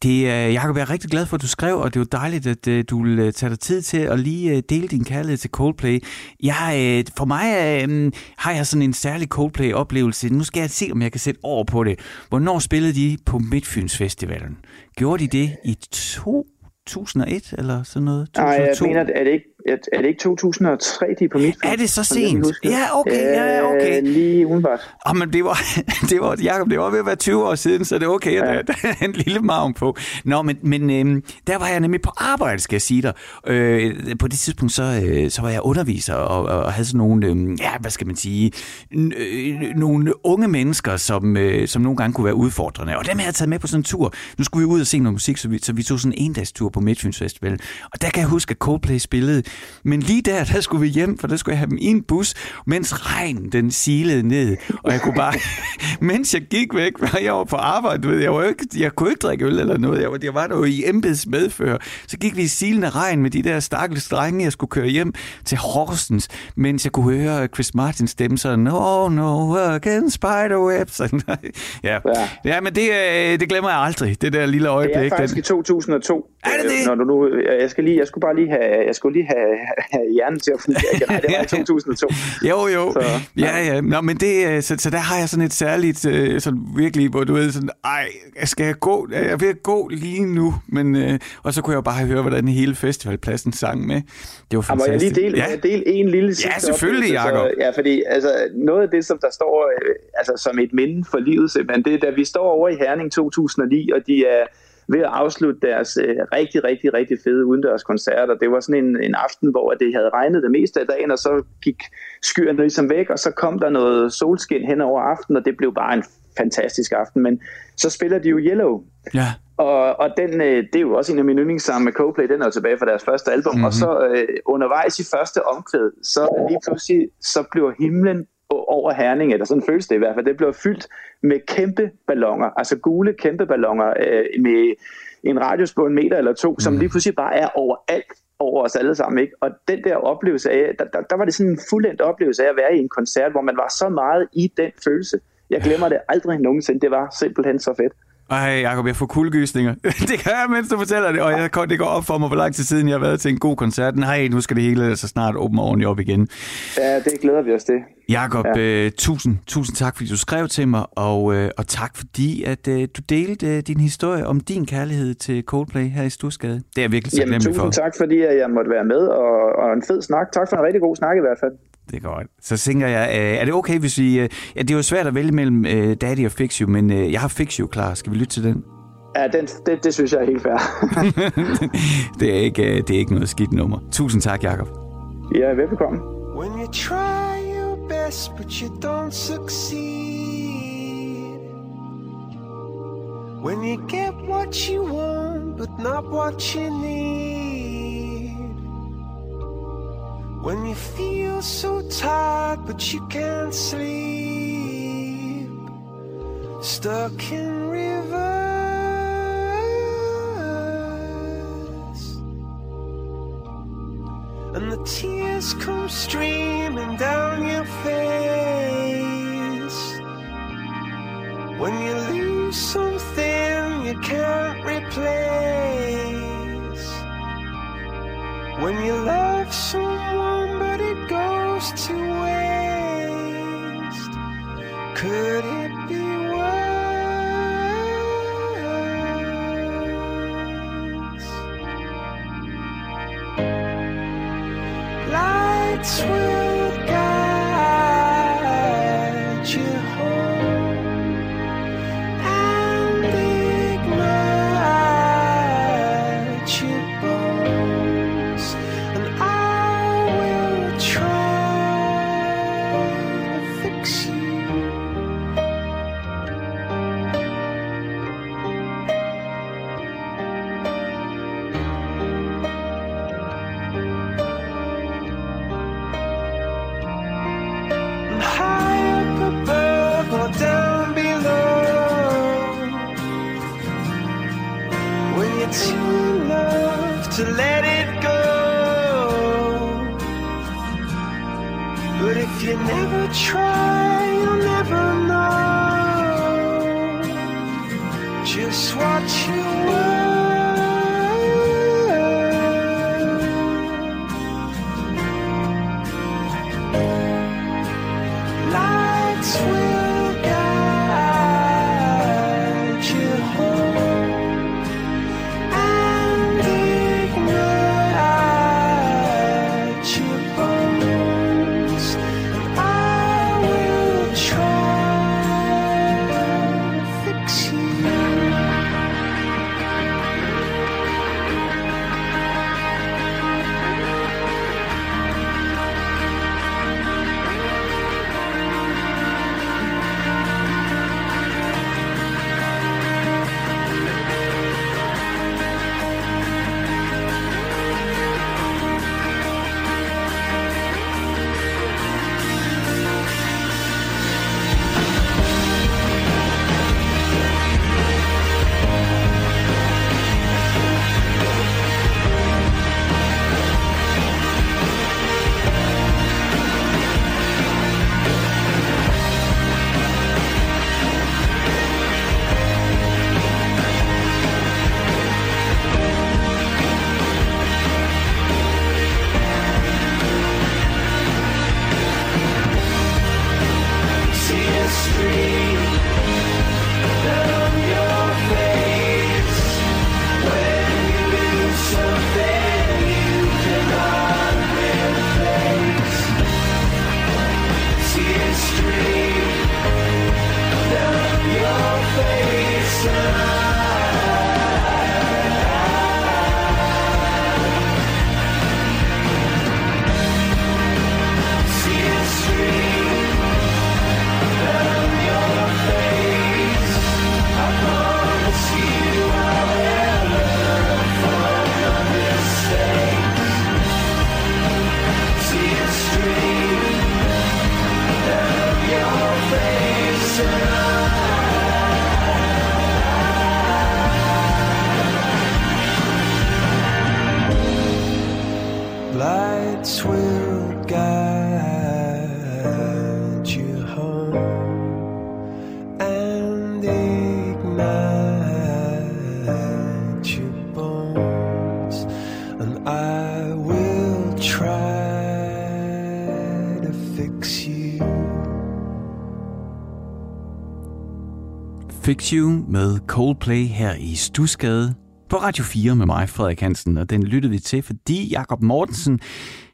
Det, 0.04 0.18
øh, 0.20 0.54
Jacob, 0.54 0.76
jeg 0.78 0.82
er 0.82 0.90
rigtig 0.90 1.10
glad 1.10 1.26
for, 1.26 1.36
at 1.36 1.42
du 1.42 1.48
skrev, 1.48 1.78
og 1.78 1.94
det 1.94 1.96
er 1.96 2.00
jo 2.00 2.08
dejligt, 2.12 2.48
at 2.48 2.68
øh, 2.68 2.84
du 2.90 3.04
vil 3.04 3.20
øh, 3.20 3.34
tage 3.34 3.50
dig 3.50 3.60
tid 3.60 3.82
til 3.82 3.98
at 3.98 4.20
lige 4.20 4.62
dele 4.62 4.88
din 4.88 5.04
kærlighed 5.04 5.38
til 5.38 5.50
Coldplay. 5.50 6.00
Jeg, 6.44 7.04
for 7.18 7.26
mig 7.26 7.46
øh, 7.90 8.12
har 8.38 8.52
jeg 8.52 8.66
sådan 8.68 8.82
en 8.82 8.94
særlig 8.94 9.28
Coldplay-oplevelse. 9.28 10.34
Nu 10.34 10.44
skal 10.44 10.60
jeg 10.60 10.70
se, 10.70 10.90
om 10.92 11.02
jeg 11.02 11.12
kan 11.12 11.20
sætte 11.20 11.40
over 11.44 11.64
på 11.64 11.84
det. 11.84 12.00
Hvornår 12.30 12.60
spillede 12.60 12.94
de 12.94 13.18
på 13.26 13.38
Midtfyns 13.52 13.98
Festivalen? 13.98 14.58
Gjorde 14.96 15.28
de 15.28 15.38
det 15.38 15.56
i 15.66 15.78
2001 16.90 17.54
eller 17.58 17.84
sådan 17.84 18.06
noget? 18.06 18.30
Nej, 18.38 18.46
jeg 18.48 18.78
2002? 18.78 18.86
mener, 18.88 19.20
er 19.20 19.24
det 19.24 19.32
ikke, 19.32 19.46
er 19.68 19.98
det 20.02 20.08
ikke 20.08 20.20
2003, 20.20 21.06
de 21.20 21.26
er 21.26 21.30
på 21.32 21.38
mit 21.38 21.56
Er 21.64 21.76
det 21.76 21.90
så 21.90 22.04
sent? 22.04 22.48
Ja, 22.64 23.00
okay, 23.00 23.22
ja, 23.36 23.62
okay. 23.70 23.98
Øh, 23.98 24.04
lige 24.04 24.48
udenbart. 24.48 24.80
Oh, 25.06 25.18
men 25.18 25.34
det 25.34 25.44
var, 25.44 25.60
det 26.10 26.20
var, 26.20 26.38
Jacob, 26.44 26.70
det 26.70 26.80
var 26.80 26.90
ved 26.90 27.00
at 27.00 27.06
være 27.06 27.16
20 27.16 27.46
år 27.48 27.56
siden, 27.56 27.86
så 27.86 27.96
det 27.96 28.04
er 28.04 28.08
okay, 28.08 28.42
at 28.42 28.56
Ja. 28.56 28.62
der, 28.62 28.74
er 29.02 29.06
en 29.06 29.12
lille 29.12 29.40
maven 29.40 29.74
på. 29.74 29.98
Nå, 30.26 30.42
men, 30.42 30.58
men 30.62 30.90
øhm, 30.90 31.24
der 31.48 31.58
var 31.58 31.68
jeg 31.68 31.80
nemlig 31.80 32.02
på 32.02 32.12
arbejde, 32.18 32.60
skal 32.62 32.76
jeg 32.76 32.82
sige 32.82 33.02
dig. 33.02 33.14
Øh, 33.48 33.96
på 34.20 34.28
det 34.28 34.40
tidspunkt, 34.40 34.74
så, 34.74 35.02
øh, 35.06 35.32
så 35.32 35.42
var 35.42 35.50
jeg 35.50 35.62
underviser 35.62 36.14
og, 36.14 36.46
og, 36.64 36.74
havde 36.74 36.86
sådan 36.88 36.98
nogle, 36.98 37.28
øh, 37.28 37.60
ja, 37.60 37.72
hvad 37.80 37.92
skal 37.92 38.08
man 38.08 38.16
sige, 38.16 38.52
øh, 38.92 39.62
nogle 39.76 40.26
unge 40.26 40.48
mennesker, 40.48 40.98
som, 40.98 41.38
øh, 41.38 41.68
som 41.68 41.82
nogle 41.82 41.98
gange 41.98 42.14
kunne 42.14 42.26
være 42.26 42.36
udfordrende. 42.36 42.98
Og 42.98 43.06
dem 43.06 43.18
havde 43.18 43.28
jeg 43.28 43.36
taget 43.36 43.50
med 43.50 43.60
på 43.60 43.68
sådan 43.68 43.80
en 43.80 43.84
tur. 43.84 44.14
Nu 44.38 44.44
skulle 44.44 44.68
vi 44.68 44.74
ud 44.74 44.82
og 44.82 44.88
se 44.88 45.00
noget 45.00 45.14
musik, 45.14 45.38
så 45.38 45.48
vi, 45.50 45.60
så 45.60 45.74
vi 45.74 45.84
tog 45.84 46.00
sådan 46.00 46.14
en 46.18 46.26
endagstur 46.26 46.70
på 46.70 46.80
Midtfyns 46.80 47.20
Festival. 47.20 47.60
Og 47.94 48.02
der 48.02 48.10
kan 48.10 48.22
jeg 48.22 48.30
huske, 48.30 48.52
at 48.52 48.58
Coldplay 48.58 48.98
spillede. 48.98 49.44
Men 49.84 50.00
lige 50.00 50.22
der, 50.22 50.44
der 50.44 50.62
skulle 50.62 50.82
vi 50.82 50.88
hjem, 50.88 51.18
for 51.18 51.28
der 51.28 51.36
skulle 51.36 51.54
jeg 51.54 51.60
have 51.60 51.70
dem 51.70 51.78
i 51.82 51.86
en 51.86 52.04
bus, 52.04 52.34
mens 52.66 53.16
regnen 53.16 53.52
den 53.52 53.72
silede 53.72 54.28
ned. 54.28 54.58
Og 54.84 54.92
jeg 54.92 55.02
kunne 55.02 55.16
bare, 55.16 55.34
mens 56.12 56.34
jeg 56.34 56.42
gik 56.42 56.76
væk, 56.76 57.02
og 57.14 57.24
jeg 57.24 57.34
var 57.34 57.44
på 57.44 57.56
arbejde, 57.56 58.08
ved, 58.08 58.20
jeg, 58.20 58.34
var 58.34 58.44
ikke, 58.44 58.66
jeg 58.80 58.92
kunne 58.96 59.10
ikke 59.10 59.20
drikke 59.20 59.46
øl 59.46 59.60
eller 59.60 59.78
noget. 59.78 60.02
Jeg 60.02 60.12
var, 60.12 60.20
jeg 60.24 60.34
var 60.34 60.48
der 60.48 60.58
jo 60.58 60.64
i 60.64 60.84
embeds 60.90 61.28
medfør. 61.28 61.78
Så 62.08 62.18
gik 62.18 62.36
vi 62.38 62.42
i 62.42 62.48
silende 62.48 62.90
regn 62.90 63.22
med 63.22 63.32
de 63.32 63.42
der 63.44 63.60
stakkels 63.60 64.08
drenge, 64.10 64.44
jeg 64.44 64.52
skulle 64.52 64.70
køre 64.70 64.88
hjem 64.88 65.14
til 65.46 65.58
Horsens, 65.58 66.28
mens 66.56 66.86
jeg 66.86 66.92
kunne 66.92 67.18
høre 67.18 67.48
Chris 67.48 67.76
Martins 67.76 68.12
stemme 68.12 68.38
sådan, 68.38 68.60
no, 68.60 69.10
no, 69.10 69.56
again, 69.58 70.10
spiderwebs. 70.10 70.94
Sådan, 71.00 71.22
ja. 71.28 71.38
Ja. 71.84 72.00
ja, 72.46 72.62
men 72.62 72.76
det, 72.76 72.90
øh, 72.92 73.40
det 73.40 73.50
glemmer 73.50 73.70
jeg 73.70 73.80
aldrig, 73.80 74.22
det 74.22 74.34
der 74.34 74.46
lille 74.46 74.68
Det 74.68 74.74
øjeblik. 74.74 74.96
er 75.06 75.10
faktisk 75.10 75.34
i 75.34 75.36
den. 75.36 75.44
2002. 75.44 76.26
Er 76.44 76.50
det 76.62 76.72
det? 76.72 76.78
Øh, 76.82 76.88
Når 76.88 76.96
du 76.96 77.04
nu, 77.04 77.28
jeg 77.62 77.70
skal 77.70 77.84
lige, 77.84 77.98
jeg 78.00 78.08
skulle 78.08 78.22
bare 78.22 78.36
lige 78.36 78.50
have, 78.50 78.86
jeg 78.88 78.96
skulle 78.96 79.14
lige 79.20 79.28
have, 79.36 79.39
have 79.92 80.12
hjernen 80.16 80.40
til 80.40 80.52
at 80.56 80.62
fungere 80.62 80.84
igen. 80.94 81.06
Nej, 81.10 81.20
det 81.20 81.30
var 81.38 81.44
i 81.44 81.48
2002. 81.58 82.08
Jo, 82.50 82.68
jo. 82.68 82.92
Så, 82.94 83.00
Så, 83.02 83.10
ja, 83.38 83.58
ja. 83.74 83.82
Nå, 83.82 84.02
men 84.02 84.18
det, 84.18 84.48
øh, 84.48 84.62
så, 84.62 84.76
så 84.80 84.90
der 84.90 84.98
har 84.98 85.18
jeg 85.18 85.30
sådan 85.30 85.46
et 85.46 85.54
særligt, 85.54 86.06
øh, 86.06 86.42
sådan 86.42 86.60
virkelig, 86.76 87.10
hvor 87.10 87.24
du 87.24 87.34
ved 87.34 87.52
sådan, 87.52 87.70
ej, 87.86 88.08
skal 88.44 88.66
jeg 88.66 88.76
gå? 88.80 89.08
Jeg 89.12 89.44
at 89.44 89.64
gå 89.64 89.88
lige 89.88 90.26
nu. 90.26 90.54
Men, 90.68 90.96
øh, 90.96 91.20
og 91.44 91.54
så 91.54 91.62
kunne 91.62 91.72
jeg 91.72 91.76
jo 91.78 91.82
bare 91.82 92.06
høre, 92.06 92.22
hvordan 92.22 92.48
hele 92.48 92.76
festivalpladsen 92.76 93.54
sang 93.54 93.88
med. 93.88 94.02
Det 94.52 94.58
var 94.58 94.66
Ja, 94.70 94.76
må 94.76 94.84
jeg 94.84 94.92
fantastisk. 94.92 95.16
lige 95.16 95.26
dele, 95.30 95.38
ja. 95.50 95.56
dele 95.70 95.88
en 95.88 96.10
lille 96.10 96.36
sidste 96.36 96.62
selvfølgelig, 96.62 97.20
oplevelse? 97.20 97.38
Jacob. 97.38 97.52
Så, 97.58 97.64
ja, 97.66 97.70
fordi 97.70 98.04
altså, 98.08 98.30
noget 98.56 98.82
af 98.82 98.90
det, 98.90 99.06
som 99.06 99.18
der 99.22 99.32
står 99.32 99.70
øh, 99.72 99.96
altså, 100.14 100.34
som 100.44 100.60
et 100.60 100.74
minde 100.74 101.06
for 101.12 101.18
livet, 101.18 101.52
simpelthen, 101.52 101.84
det 101.86 101.94
er, 101.94 101.98
da 102.00 102.10
vi 102.16 102.26
står 102.26 102.44
over 102.52 102.70
i 102.70 102.76
Herning 102.76 103.12
2009, 103.12 103.92
og 103.92 104.00
de 104.08 104.26
er 104.26 104.44
ved 104.92 105.00
at 105.00 105.10
afslutte 105.14 105.60
deres 105.68 105.98
øh, 105.98 106.16
rigtig, 106.34 106.64
rigtig, 106.64 106.94
rigtig 106.94 107.18
fede 107.24 107.46
udendørskoncerter. 107.46 108.36
Det 108.36 108.52
var 108.52 108.60
sådan 108.60 108.86
en, 108.86 109.04
en 109.04 109.16
aften, 109.16 109.50
hvor 109.52 109.74
det 109.74 109.94
havde 109.94 110.10
regnet 110.10 110.44
det 110.44 110.52
meste 110.52 110.80
af 110.80 110.88
dagen, 110.88 111.12
og 111.12 111.18
så 111.18 111.44
gik 111.62 111.84
skyerne 112.22 112.60
ligesom 112.60 112.90
væk, 112.90 113.10
og 113.10 113.20
så 113.20 113.32
kom 113.32 113.60
der 113.60 113.70
noget 113.70 114.14
solskin 114.14 114.66
hen 114.66 114.82
over 114.82 115.02
aftenen, 115.02 115.38
og 115.38 115.46
det 115.46 115.58
blev 115.58 115.74
bare 115.74 115.94
en 115.94 116.04
fantastisk 116.38 116.92
aften. 116.92 117.24
Men 117.24 117.42
så 117.78 117.90
spiller 117.90 118.20
de 118.20 118.30
jo 118.30 118.40
Yellow, 118.40 118.84
Ja. 119.14 119.28
og, 119.58 120.00
og 120.00 120.10
den, 120.18 120.42
øh, 120.42 120.64
det 120.74 120.76
er 120.76 120.80
jo 120.80 120.94
også 120.94 121.14
en 121.14 121.20
af 121.20 121.26
mine 121.26 121.42
yndlingssange 121.42 121.86
med 121.86 121.94
Coldplay, 121.94 122.28
den 122.28 122.42
er 122.42 122.46
jo 122.46 122.52
tilbage 122.52 122.78
fra 122.78 122.86
deres 122.86 123.04
første 123.04 123.32
album, 123.32 123.54
mm-hmm. 123.54 123.66
og 123.66 123.74
så 123.74 124.08
øh, 124.16 124.28
undervejs 124.46 125.00
i 125.00 125.06
første 125.16 125.46
omkvæd, 125.46 125.92
så 126.04 126.46
lige 126.50 126.60
pludselig, 126.68 127.10
så 127.22 127.44
bliver 127.52 127.72
himlen 127.80 128.28
over 128.50 128.94
Herning, 128.94 129.34
eller 129.34 129.46
sådan 129.46 129.64
føles 129.64 129.88
det 129.88 129.96
i 129.96 130.00
hvert 130.00 130.16
fald, 130.16 130.26
det 130.26 130.38
bliver 130.38 130.52
fyldt 130.52 130.88
med 131.22 131.40
kæmpe 131.48 131.92
ballonger, 132.08 132.50
altså 132.58 132.78
gule 132.78 133.14
kæmpe 133.14 133.46
ballonger 133.46 133.94
øh, 134.00 134.26
med 134.42 134.74
en 135.24 135.42
radius 135.42 135.74
på 135.74 135.86
en 135.86 135.96
meter 135.96 136.18
eller 136.18 136.34
to, 136.34 136.52
mm. 136.52 136.60
som 136.60 136.78
lige 136.78 136.90
pludselig 136.90 137.16
bare 137.16 137.36
er 137.36 137.48
overalt 137.56 138.14
over 138.40 138.64
os 138.64 138.76
alle 138.76 138.96
sammen. 138.96 139.20
Ikke? 139.20 139.34
Og 139.42 139.50
den 139.68 139.84
der 139.84 139.96
oplevelse 139.96 140.52
af, 140.52 140.76
der, 140.80 140.86
der, 140.86 141.02
der 141.02 141.16
var 141.16 141.26
det 141.26 141.34
sådan 141.34 141.52
en 141.52 141.60
fuldendt 141.70 142.02
oplevelse 142.02 142.46
af 142.46 142.50
at 142.50 142.56
være 142.56 142.76
i 142.76 142.80
en 142.80 142.90
koncert, 142.90 143.32
hvor 143.32 143.42
man 143.42 143.58
var 143.58 143.68
så 143.80 143.90
meget 143.90 144.28
i 144.34 144.54
den 144.58 144.72
følelse. 144.84 145.20
Jeg 145.50 145.62
glemmer 145.62 145.90
det 145.90 146.00
aldrig 146.10 146.40
nogensinde. 146.40 146.80
Det 146.80 146.92
var 146.92 147.16
simpelthen 147.20 147.60
så 147.60 147.74
fedt. 147.74 147.94
Ej, 148.32 148.60
Jacob, 148.62 148.88
jeg 148.88 148.96
får 148.96 149.06
kuldegysninger. 149.06 149.74
det 150.10 150.20
kan 150.20 150.32
jeg, 150.32 150.46
mens 150.50 150.70
du 150.70 150.78
fortæller 150.78 151.12
det. 151.12 151.22
Og 151.22 151.32
jeg, 151.32 151.50
det 151.70 151.80
går 151.80 151.86
op 151.86 152.04
for 152.04 152.18
mig, 152.18 152.28
hvor 152.28 152.38
lang 152.38 152.56
tid 152.56 152.64
siden 152.64 152.88
jeg 152.88 152.94
har 152.94 153.06
været 153.06 153.20
til 153.20 153.32
en 153.32 153.40
god 153.40 153.56
koncert. 153.56 153.96
Nej, 153.96 154.28
nu 154.28 154.42
skal 154.42 154.56
det 154.56 154.64
hele 154.64 154.86
altså 154.86 155.08
snart 155.08 155.36
åbne 155.36 155.62
ordentligt 155.62 155.88
op 155.88 156.00
igen. 156.00 156.28
Ja, 156.78 156.96
det 157.00 157.14
glæder 157.22 157.42
vi 157.42 157.54
os 157.54 157.64
til. 157.64 157.76
Jakob, 158.10 158.46
ja. 158.56 158.86
øh, 158.86 158.92
tusind, 158.98 159.38
tusind 159.48 159.76
tak, 159.76 159.98
fordi 159.98 160.10
du 160.10 160.18
skrev 160.18 160.48
til 160.48 160.68
mig, 160.68 160.86
og, 160.92 161.36
øh, 161.36 161.50
og 161.58 161.68
tak 161.68 161.98
fordi, 161.98 162.44
at 162.44 162.68
øh, 162.68 162.88
du 162.98 163.02
delte 163.10 163.48
øh, 163.48 163.62
din 163.68 163.80
historie 163.80 164.26
om 164.26 164.40
din 164.40 164.66
kærlighed 164.66 165.14
til 165.14 165.44
Coldplay 165.44 165.90
her 165.90 166.04
i 166.04 166.10
Stursgade. 166.10 166.54
Det 166.54 166.78
er 166.78 166.82
jeg 166.82 166.92
virkelig 166.92 167.14
Jamen, 167.14 167.32
taknemmelig 167.32 167.56
tusind 167.56 167.74
for. 167.74 167.82
tak, 167.84 167.94
fordi 167.98 168.18
jeg 168.20 168.50
måtte 168.50 168.72
være 168.72 168.86
med, 168.86 169.08
og, 169.08 169.36
og 169.62 169.74
en 169.74 169.84
fed 169.88 170.02
snak. 170.02 170.32
Tak 170.32 170.50
for 170.50 170.58
en 170.58 170.64
rigtig 170.64 170.82
god 170.82 170.96
snak 170.96 171.18
i 171.18 171.20
hvert 171.20 171.38
fald. 171.40 171.54
Det 171.92 171.96
er 171.96 172.00
godt. 172.00 172.28
Så 172.42 172.58
tænker 172.58 172.88
jeg, 172.88 173.10
øh, 173.10 173.38
er 173.42 173.46
det 173.46 173.54
okay, 173.54 173.80
hvis 173.80 173.98
vi... 173.98 174.20
Øh, 174.20 174.30
ja, 174.56 174.62
det 174.62 174.72
er 174.72 174.76
jo 174.76 174.82
svært 174.82 175.08
at 175.08 175.16
vælge 175.16 175.32
mellem 175.32 175.66
øh, 175.66 175.96
Daddy 176.02 176.26
og 176.26 176.32
Fix 176.32 176.58
You, 176.58 176.70
men 176.70 176.92
øh, 176.92 177.12
jeg 177.12 177.22
har 177.22 177.28
Fix 177.28 177.56
You 177.56 177.68
klar. 177.68 177.94
Skal 177.94 178.14
vi 178.14 178.18
lytte 178.18 178.34
til 178.34 178.44
den? 178.44 178.64
Ja, 179.16 179.28
den, 179.28 179.48
det, 179.66 179.84
det 179.84 179.94
synes 179.94 180.12
jeg 180.14 180.22
er 180.22 180.26
helt 180.26 180.42
fair. 180.42 180.58
det, 182.20 182.30
er 182.30 182.40
ikke, 182.40 182.64
øh, 182.64 182.78
det 182.88 182.96
er 182.96 183.00
ikke 183.00 183.14
noget 183.14 183.30
skidt 183.30 183.52
nummer. 183.54 183.80
Tusind 183.92 184.22
tak, 184.22 184.44
Jakob. 184.44 184.68
ja, 185.36 185.48
velbekomme. 185.54 186.00
When 186.40 186.52
you 186.62 186.68
try 186.72 187.40
your 187.58 187.76
best 187.90 188.36
but 188.38 188.52
you 188.62 188.68
don't 188.82 189.12
succeed. 189.12 189.80
When 193.46 193.64
you 193.64 193.78
get 193.90 194.14
what 194.30 194.56
you 194.70 194.84
want 194.94 195.58
but 195.58 195.70
not 195.80 196.04
what 196.12 196.56
you 196.56 196.70
need. 196.84 197.49
When 200.50 200.66
you 200.66 200.74
feel 200.74 201.44
so 201.44 201.88
tired 201.90 202.66
but 202.66 202.92
you 202.92 203.06
can't 203.06 203.54
sleep. 203.54 205.48
Stuck 206.64 207.32
in 207.32 207.70
reverse. 207.70 208.16
And 214.56 214.72
the 214.72 214.84
tears 214.86 215.54
come 215.54 215.88
streaming 215.88 216.98
down 216.98 217.19
But 292.10 292.18
if 292.18 292.42
you 292.42 292.58
never 292.58 293.08
try, 293.14 294.18
you'll 294.20 294.38
never 294.38 294.84
know. 295.10 295.30
Just 298.26 298.76
watch 298.76 299.28
you 299.28 299.59
Fix 461.90 462.10
You 462.10 462.46
med 462.48 462.80
Coldplay 462.88 463.46
her 463.46 463.76
i 463.76 463.96
Stusgade 463.96 464.76
på 465.10 465.18
Radio 465.18 465.44
4 465.44 465.76
med 465.76 465.86
mig, 465.86 466.10
Frederik 466.10 466.40
Hansen, 466.42 466.78
og 466.78 466.90
den 466.90 467.04
lyttede 467.04 467.32
vi 467.32 467.40
til, 467.40 467.64
fordi 467.64 468.10
Jakob 468.10 468.42
Mortensen 468.42 469.00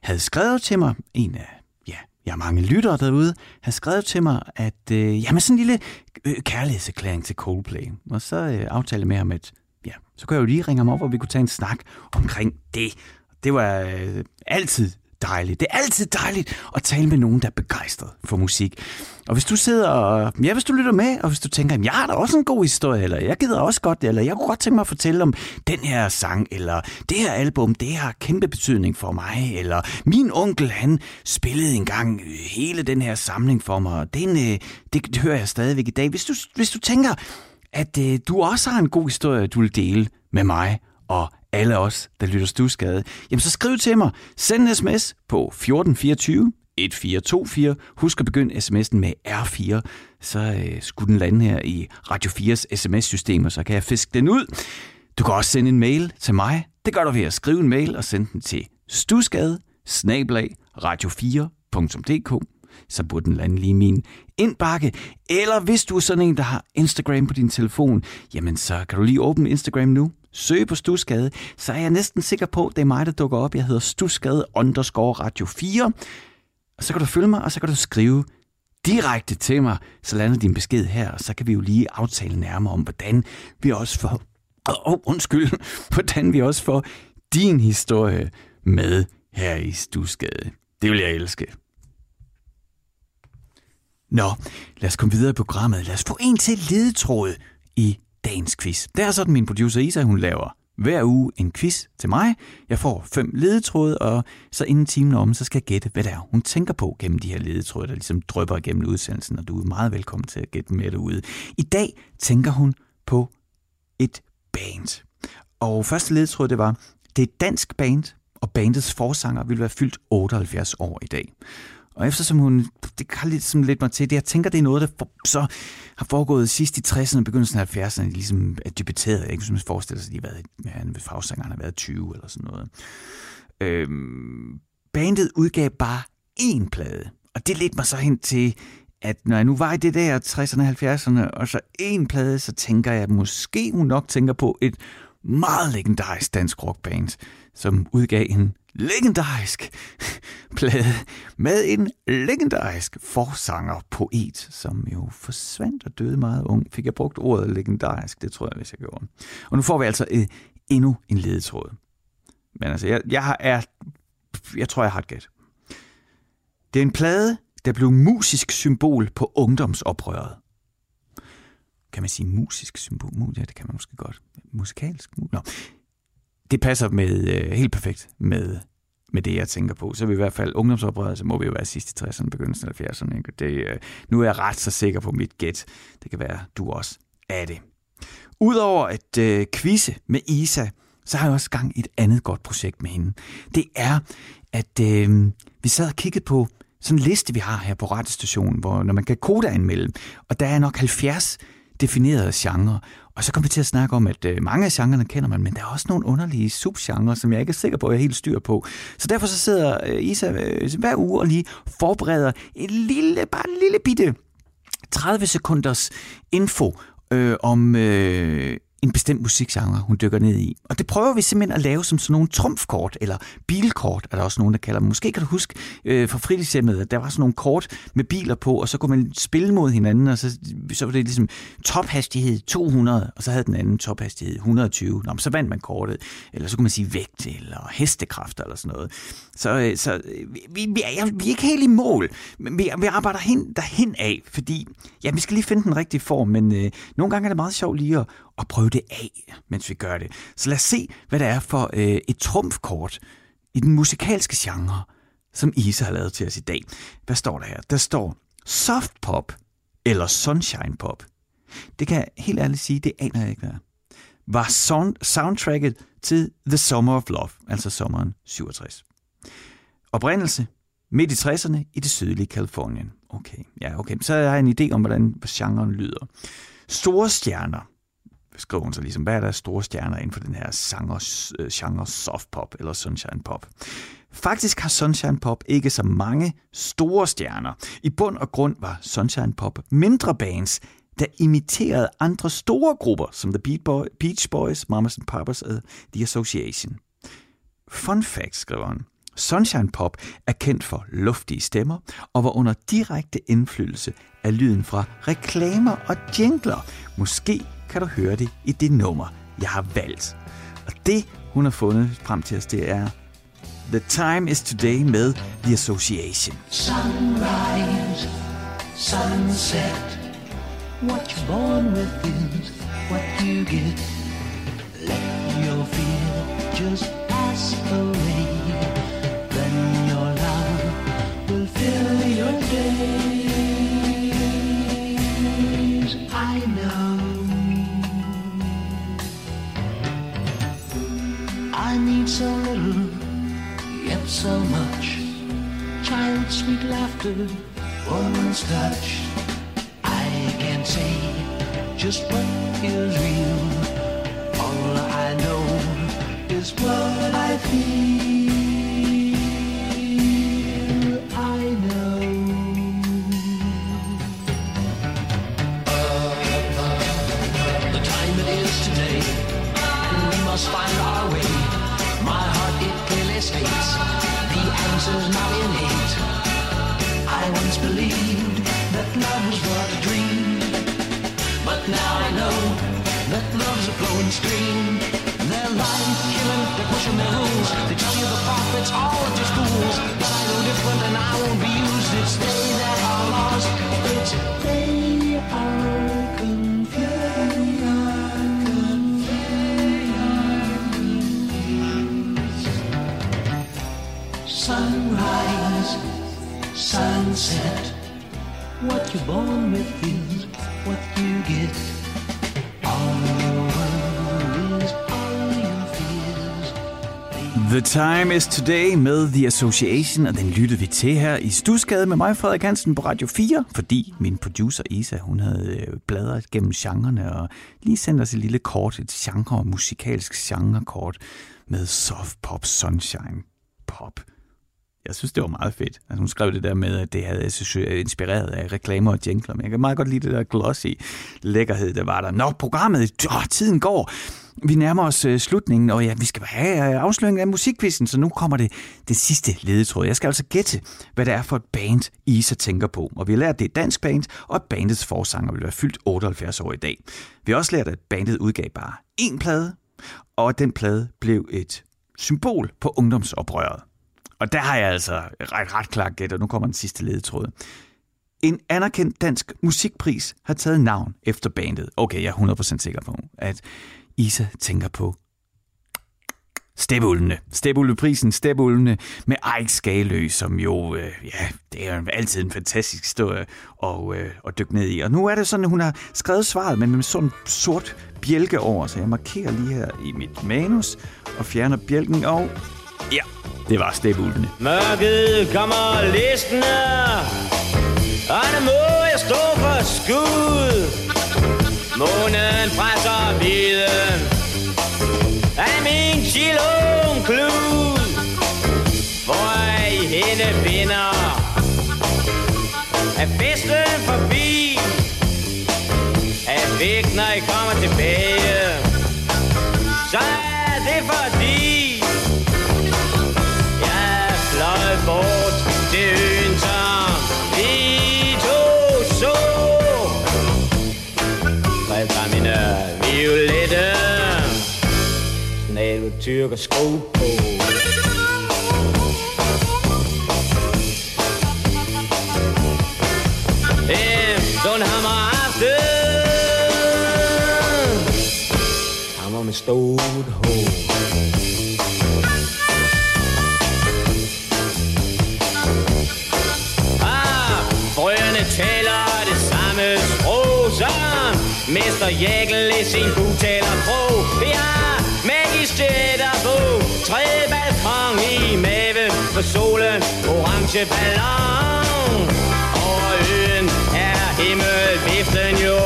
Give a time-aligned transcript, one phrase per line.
[0.03, 4.23] havde skrevet til mig, en af, ja, jeg har mange lyttere derude, havde skrevet til
[4.23, 5.79] mig, at, øh, jamen sådan en lille
[6.25, 7.91] øh, kærlighedserklæring til Coldplay.
[8.11, 9.51] Og så øh, aftalte med ham, at
[9.85, 11.79] ja, så kunne jeg jo lige ringe ham op, og vi kunne tage en snak
[12.15, 12.93] omkring det.
[13.43, 15.59] Det var øh, altid dejligt.
[15.59, 18.81] Det er altid dejligt at tale med nogen, der er begejstret for musik.
[19.29, 21.91] Og hvis du sidder og, ja, hvis du lytter med, og hvis du tænker, jeg
[21.91, 24.59] har da også en god historie, eller jeg gider også godt, eller jeg kunne godt
[24.59, 25.33] tænke mig at fortælle om
[25.67, 30.31] den her sang, eller det her album, det har kæmpe betydning for mig, eller min
[30.33, 32.21] onkel, han spillede engang
[32.51, 34.59] hele den her samling for mig, og den, øh,
[34.93, 36.09] det, det hører jeg stadigvæk i dag.
[36.09, 37.13] Hvis du, hvis du tænker,
[37.73, 41.77] at øh, du også har en god historie, du vil dele med mig og alle
[41.77, 44.11] os, der lytter Stusgade, jamen så skriv til mig.
[44.37, 47.75] Send en sms på 1424 1424.
[47.97, 49.81] Husk at begynde sms'en med R4,
[50.21, 54.11] så øh, skulle den lande her i Radio 4's sms-system, og så kan jeg fiske
[54.13, 54.55] den ud.
[55.17, 56.67] Du kan også sende en mail til mig.
[56.85, 59.59] Det gør du ved at skrive en mail og sende den til stusgade
[60.77, 62.45] radio4.dk
[62.89, 64.03] så burde den lande lige i min
[64.37, 64.91] indbakke.
[65.29, 68.03] Eller hvis du er sådan en, der har Instagram på din telefon,
[68.33, 70.11] jamen så kan du lige åbne Instagram nu.
[70.31, 73.37] Søg på Stusgade, så er jeg næsten sikker på, at det er mig, der dukker
[73.37, 73.55] op.
[73.55, 75.91] Jeg hedder Stusgade underscore Radio 4.
[76.77, 78.23] Og så kan du følge mig, og så kan du skrive
[78.85, 82.39] direkte til mig, så lander din besked her, og så kan vi jo lige aftale
[82.39, 83.23] nærmere om, hvordan
[83.59, 84.21] vi også får,
[84.69, 85.49] åh, oh, undskyld,
[85.93, 86.85] hvordan vi også får
[87.33, 88.31] din historie
[88.63, 90.51] med her i Stusgade.
[90.81, 91.45] Det vil jeg elske.
[94.11, 94.31] Nå,
[94.77, 95.85] lad os komme videre i programmet.
[95.85, 97.33] Lad os få en til ledetråd
[97.75, 98.87] i dagens quiz.
[98.95, 102.35] Det er sådan, min producer Isa, hun laver hver uge en quiz til mig.
[102.69, 106.03] Jeg får fem ledetråde, og så inden timen er om, så skal jeg gætte, hvad
[106.03, 109.47] det er, hun tænker på gennem de her ledetråde, der ligesom drøber gennem udsendelsen, og
[109.47, 111.21] du er meget velkommen til at gætte med derude.
[111.57, 112.73] I dag tænker hun
[113.05, 113.29] på
[113.99, 114.21] et
[114.51, 115.03] band.
[115.59, 116.79] Og første ledetråd, det var,
[117.15, 118.03] Det er et dansk band,
[118.35, 121.33] og bandets forsanger vil være fyldt 78 år i dag.
[121.95, 122.67] Og eftersom hun,
[122.99, 125.09] det har lidt, som lidt mig til det, jeg tænker, det er noget, der for,
[125.25, 125.47] så
[125.97, 129.27] har foregået sidst i 60'erne og begyndelsen af 70'erne, ligesom er debuteret.
[129.29, 132.27] Jeg kan forestille sig, at de har været, ja, ved fagsangeren har været 20 eller
[132.27, 132.69] sådan noget.
[133.61, 134.59] Øhm,
[134.93, 136.01] bandet udgav bare
[136.39, 138.55] én plade, og det ledte mig så hen til,
[139.01, 142.39] at når jeg nu var i det der 60'erne og 70'erne, og så en plade,
[142.39, 144.77] så tænker jeg, at måske hun nok tænker på et
[145.23, 147.17] meget legendarisk dansk rockband,
[147.53, 149.71] som udgav en legendarisk
[150.57, 150.93] plade
[151.37, 156.65] med en legendarisk forsanger poet, som jo forsvandt og døde meget ung.
[156.71, 158.21] Fik jeg brugt ordet legendarisk?
[158.21, 159.07] Det tror jeg, hvis jeg gjorde.
[159.49, 160.27] Og nu får vi altså øh,
[160.67, 161.75] endnu en ledetråd.
[162.53, 163.61] Men altså, jeg, jeg, er,
[164.57, 165.29] jeg tror, jeg har et gæt.
[166.73, 170.35] Det er en plade, der blev musisk symbol på ungdomsoprøret.
[171.93, 173.33] Kan man sige musisk symbol?
[173.37, 174.21] Ja, det kan man måske godt.
[174.51, 175.09] Musikalsk?
[175.17, 175.39] Nå.
[176.51, 178.59] Det passer med øh, helt perfekt med,
[179.13, 179.93] med det, jeg tænker på.
[179.93, 182.29] Så er vi i hvert fald ungdomsoprøret, så må vi jo være sidst i 60'erne,
[182.29, 183.17] begyndelsen af 70'erne.
[183.17, 183.31] Ikke?
[183.39, 183.77] Det, øh,
[184.09, 185.65] nu er jeg ret så sikker på mit gæt.
[186.03, 186.97] Det kan være, du også
[187.29, 187.61] er det.
[188.39, 190.67] Udover at øh, quizze med Isa,
[191.05, 193.13] så har jeg også gang i et andet godt projekt med hende.
[193.55, 193.99] Det er,
[194.53, 195.31] at øh,
[195.63, 196.47] vi sad og kiggede på
[196.81, 199.93] sådan en liste, vi har her på radiostationen, hvor når man kan kodeanmelde,
[200.29, 201.37] og der er nok 70
[201.81, 202.79] definerede genrer.
[203.15, 205.43] Og så kom vi til at snakke om, at øh, mange af genrerne kender man,
[205.43, 207.97] men der er også nogle underlige subgenre, som jeg ikke er sikker på, at jeg
[207.97, 208.65] er helt styr på.
[208.97, 211.45] Så derfor så sidder øh, Isa øh, hver uge og lige
[211.79, 214.13] forbereder en lille, bare en lille bitte
[214.91, 215.89] 30 sekunders
[216.31, 216.77] info
[217.11, 220.57] øh, om øh, en bestemt musikgenre, hun dykker ned i.
[220.63, 223.17] Og det prøver vi simpelthen at lave som sådan nogle trumfkort, eller
[223.47, 224.87] bilkort, er der også nogen, der kalder dem.
[224.87, 225.53] Måske kan du huske
[225.85, 228.95] øh, fra fritidshjemmet, at der var sådan nogle kort med biler på, og så kunne
[228.97, 230.37] man spille mod hinanden, og så,
[230.73, 231.29] så var det ligesom
[231.65, 235.01] tophastighed 200, og så havde den anden tophastighed 120.
[235.05, 235.97] Nå, så vandt man kortet.
[236.33, 238.91] Eller så kunne man sige vægt, eller hestekræfter, eller sådan noget.
[239.35, 240.01] Så, øh, så øh,
[240.49, 242.09] vi, vi, er, vi er ikke helt i mål,
[242.39, 244.67] men vi, vi arbejder hen, derhen af, fordi
[245.03, 247.53] ja, vi skal lige finde den rigtige form, men øh, nogle gange er det meget
[247.53, 248.05] sjovt lige at,
[248.37, 250.11] at prøve det af, mens vi gør det.
[250.35, 252.99] Så lad os se, hvad det er for øh, et trumfkort
[253.53, 254.83] i den musikalske genre,
[255.33, 256.61] som Isa har lavet til os i dag.
[257.05, 257.61] Hvad står der her?
[257.69, 259.35] Der står soft pop
[259.85, 261.03] eller sunshine pop.
[261.79, 263.57] Det kan jeg helt ærligt sige, det aner jeg ikke, hvad er.
[264.27, 268.83] Var sound, soundtracket til The Summer of Love, altså sommeren 67.
[269.91, 270.47] Oprindelse
[270.91, 272.91] midt i 60'erne i det sydlige Kalifornien.
[273.09, 273.95] Okay, ja, okay.
[274.01, 276.07] Så har jeg en idé om, hvordan genren lyder.
[276.67, 277.69] Store stjerner,
[278.37, 281.49] skriver hun så ligesom, hvad er der store stjerner inden for den her sanger, øh,
[281.53, 283.47] genre soft pop eller sunshine pop.
[284.15, 287.53] Faktisk har Sunshine Pop ikke så mange store stjerner.
[287.83, 290.59] I bund og grund var Sunshine Pop mindre bands,
[290.99, 295.61] der imiterede andre store grupper, som The Beat Boy, Beach Boys, Mamas and Papas og
[295.93, 296.75] The Association.
[297.71, 298.85] Fun fact, skriver han.
[299.15, 301.77] Sunshine Pop er kendt for luftige stemmer
[302.13, 306.65] og var under direkte indflydelse af lyden fra reklamer og jingler.
[306.97, 307.45] Måske
[307.75, 309.07] kan du høre det i det nummer,
[309.41, 310.17] jeg har valgt.
[310.67, 312.87] Og det, hun har fundet frem til os, det er
[313.71, 315.13] The Time is Today med
[315.43, 316.37] The Association.
[316.49, 318.09] Sunrise,
[318.75, 319.99] sunset.
[320.81, 322.51] What you're born with is
[322.91, 323.79] what you get.
[324.81, 325.03] Let
[325.45, 328.27] your fear just pass away.
[329.29, 329.53] Then
[329.91, 330.63] your love
[331.29, 332.75] will fill your days.
[336.13, 336.84] I know.
[341.75, 342.87] I need so little,
[343.83, 344.97] yet so much.
[345.83, 347.27] Child sweet laughter,
[347.91, 349.01] woman's touch.
[349.83, 350.07] I
[350.39, 350.95] can't say
[351.75, 352.23] just what
[352.63, 353.41] is real.
[354.39, 355.43] All I know
[356.29, 358.24] is what I feel.
[408.95, 410.25] You're born with is
[410.65, 411.55] what you get.
[412.63, 416.47] All your worries, all your fears.
[417.51, 421.85] The Time is Today med The Association, og den lyttede vi til her i Stusgade
[421.85, 426.31] med mig, Frederik Hansen, på Radio 4, fordi min producer Isa, hun havde øh, bladret
[426.31, 427.29] gennem genrerne og
[427.63, 430.97] lige sendt os et lille kort, et genre, musikalsk genrekort
[431.47, 433.23] med soft pop, sunshine
[433.67, 433.99] pop.
[434.87, 435.79] Jeg synes, det var meget fedt.
[435.89, 438.99] Altså, hun skrev det der med, at det havde associeret- øh, inspireret af reklamer og
[439.07, 440.67] jingler, men jeg kan meget godt lide det der glossy
[441.21, 442.11] lækkerhed, der var der.
[442.11, 443.91] Nå, programmet, åh, tiden går.
[444.47, 447.99] Vi nærmer os øh, slutningen, og ja, vi skal have øh, afsløringen af musikquizzen, så
[447.99, 448.51] nu kommer det,
[448.87, 449.85] det sidste ledetråd.
[449.85, 450.61] Jeg skal altså gætte,
[450.95, 452.91] hvad det er for et band, Isa tænker på.
[452.95, 455.41] Og vi har lært, at det er et dansk band, og at bandets forsanger vil
[455.43, 456.83] være fyldt 78 år i dag.
[457.25, 459.55] Vi har også lært, at bandet udgav bare én plade,
[460.17, 461.63] og at den plade blev et
[461.97, 463.61] symbol på ungdomsoprøret.
[464.19, 467.25] Og der har jeg altså ret, ret klart gæt, og nu kommer den sidste ledetråd.
[468.21, 471.69] En anerkendt dansk musikpris har taget navn efter bandet.
[471.77, 473.41] Okay, jeg er 100% sikker på, at
[473.97, 474.95] Isa tænker på
[476.57, 477.17] Stepulvene.
[477.31, 482.83] Stepulveprisen, Stepulvene med Eik Skalø, som jo, øh, ja, det er jo altid en fantastisk
[482.83, 483.25] historie
[483.63, 484.79] at, øh, at dykke ned i.
[484.79, 487.75] Og nu er det sådan, at hun har skrevet svaret, men med sådan en sort
[488.01, 490.77] bjælke over, så jeg markerer lige her i mit manus
[491.19, 492.29] og fjerner bjælken, og
[492.91, 493.03] ja,
[493.49, 494.29] det var Stepulvene.
[494.39, 496.57] Mørket kommer listende,
[498.09, 498.61] og nu må
[498.91, 500.85] jeg stå for skud.
[501.77, 503.99] Månen presser viden
[505.37, 507.79] af min chilon klud.
[509.05, 509.31] Hvor
[509.71, 510.91] I hende vinder,
[512.97, 514.59] er festen forbi.
[516.27, 517.44] Er væk, når I kommer
[536.05, 537.03] snabel tyrker sko på.
[543.69, 545.49] En Sundhammer aften,
[548.99, 550.47] hammer med stort hår.
[556.81, 557.43] Ah,
[557.75, 563.81] frøerne taler det samme sprog som Mester Jækel i sin butaler pro.
[564.21, 564.84] Ja,
[565.63, 566.37] har på,
[566.85, 572.07] tre balkon i maven på solen, orange ballon.
[572.65, 575.59] Over øen er himmelviften jo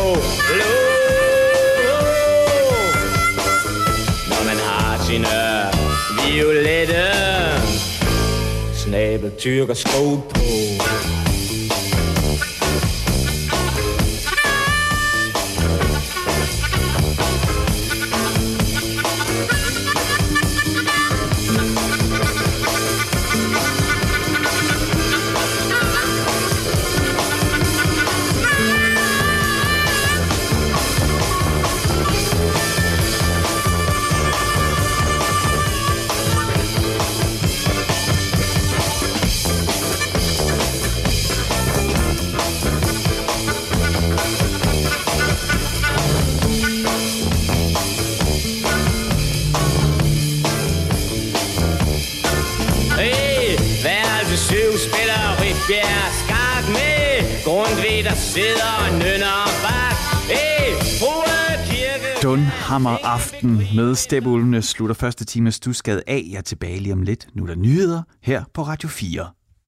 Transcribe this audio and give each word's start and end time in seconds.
blå. 0.50 0.74
Når 4.30 4.42
man 4.50 4.58
har 4.68 5.06
sine 5.08 5.38
violette 6.22 7.06
snabel 8.76 9.32
tyrker 9.40 9.74
sko 9.74 10.22
på. 10.30 11.19
Dunhammer 62.80 63.06
Aften 63.06 63.62
med 63.76 63.96
Stebulvene 63.96 64.62
slutter 64.62 64.96
første 64.96 65.26
time 65.26 65.52
Stusgade 65.52 66.04
af. 66.08 66.28
Jeg 66.32 66.38
er 66.38 66.42
tilbage 66.42 66.80
lige 66.80 66.94
om 66.94 67.02
lidt. 67.02 67.28
Nu 67.34 67.44
er 67.44 67.48
der 67.48 67.56
nyheder 67.56 68.02
her 68.22 68.44
på 68.54 68.62
Radio 68.62 68.90
4. 68.90 69.39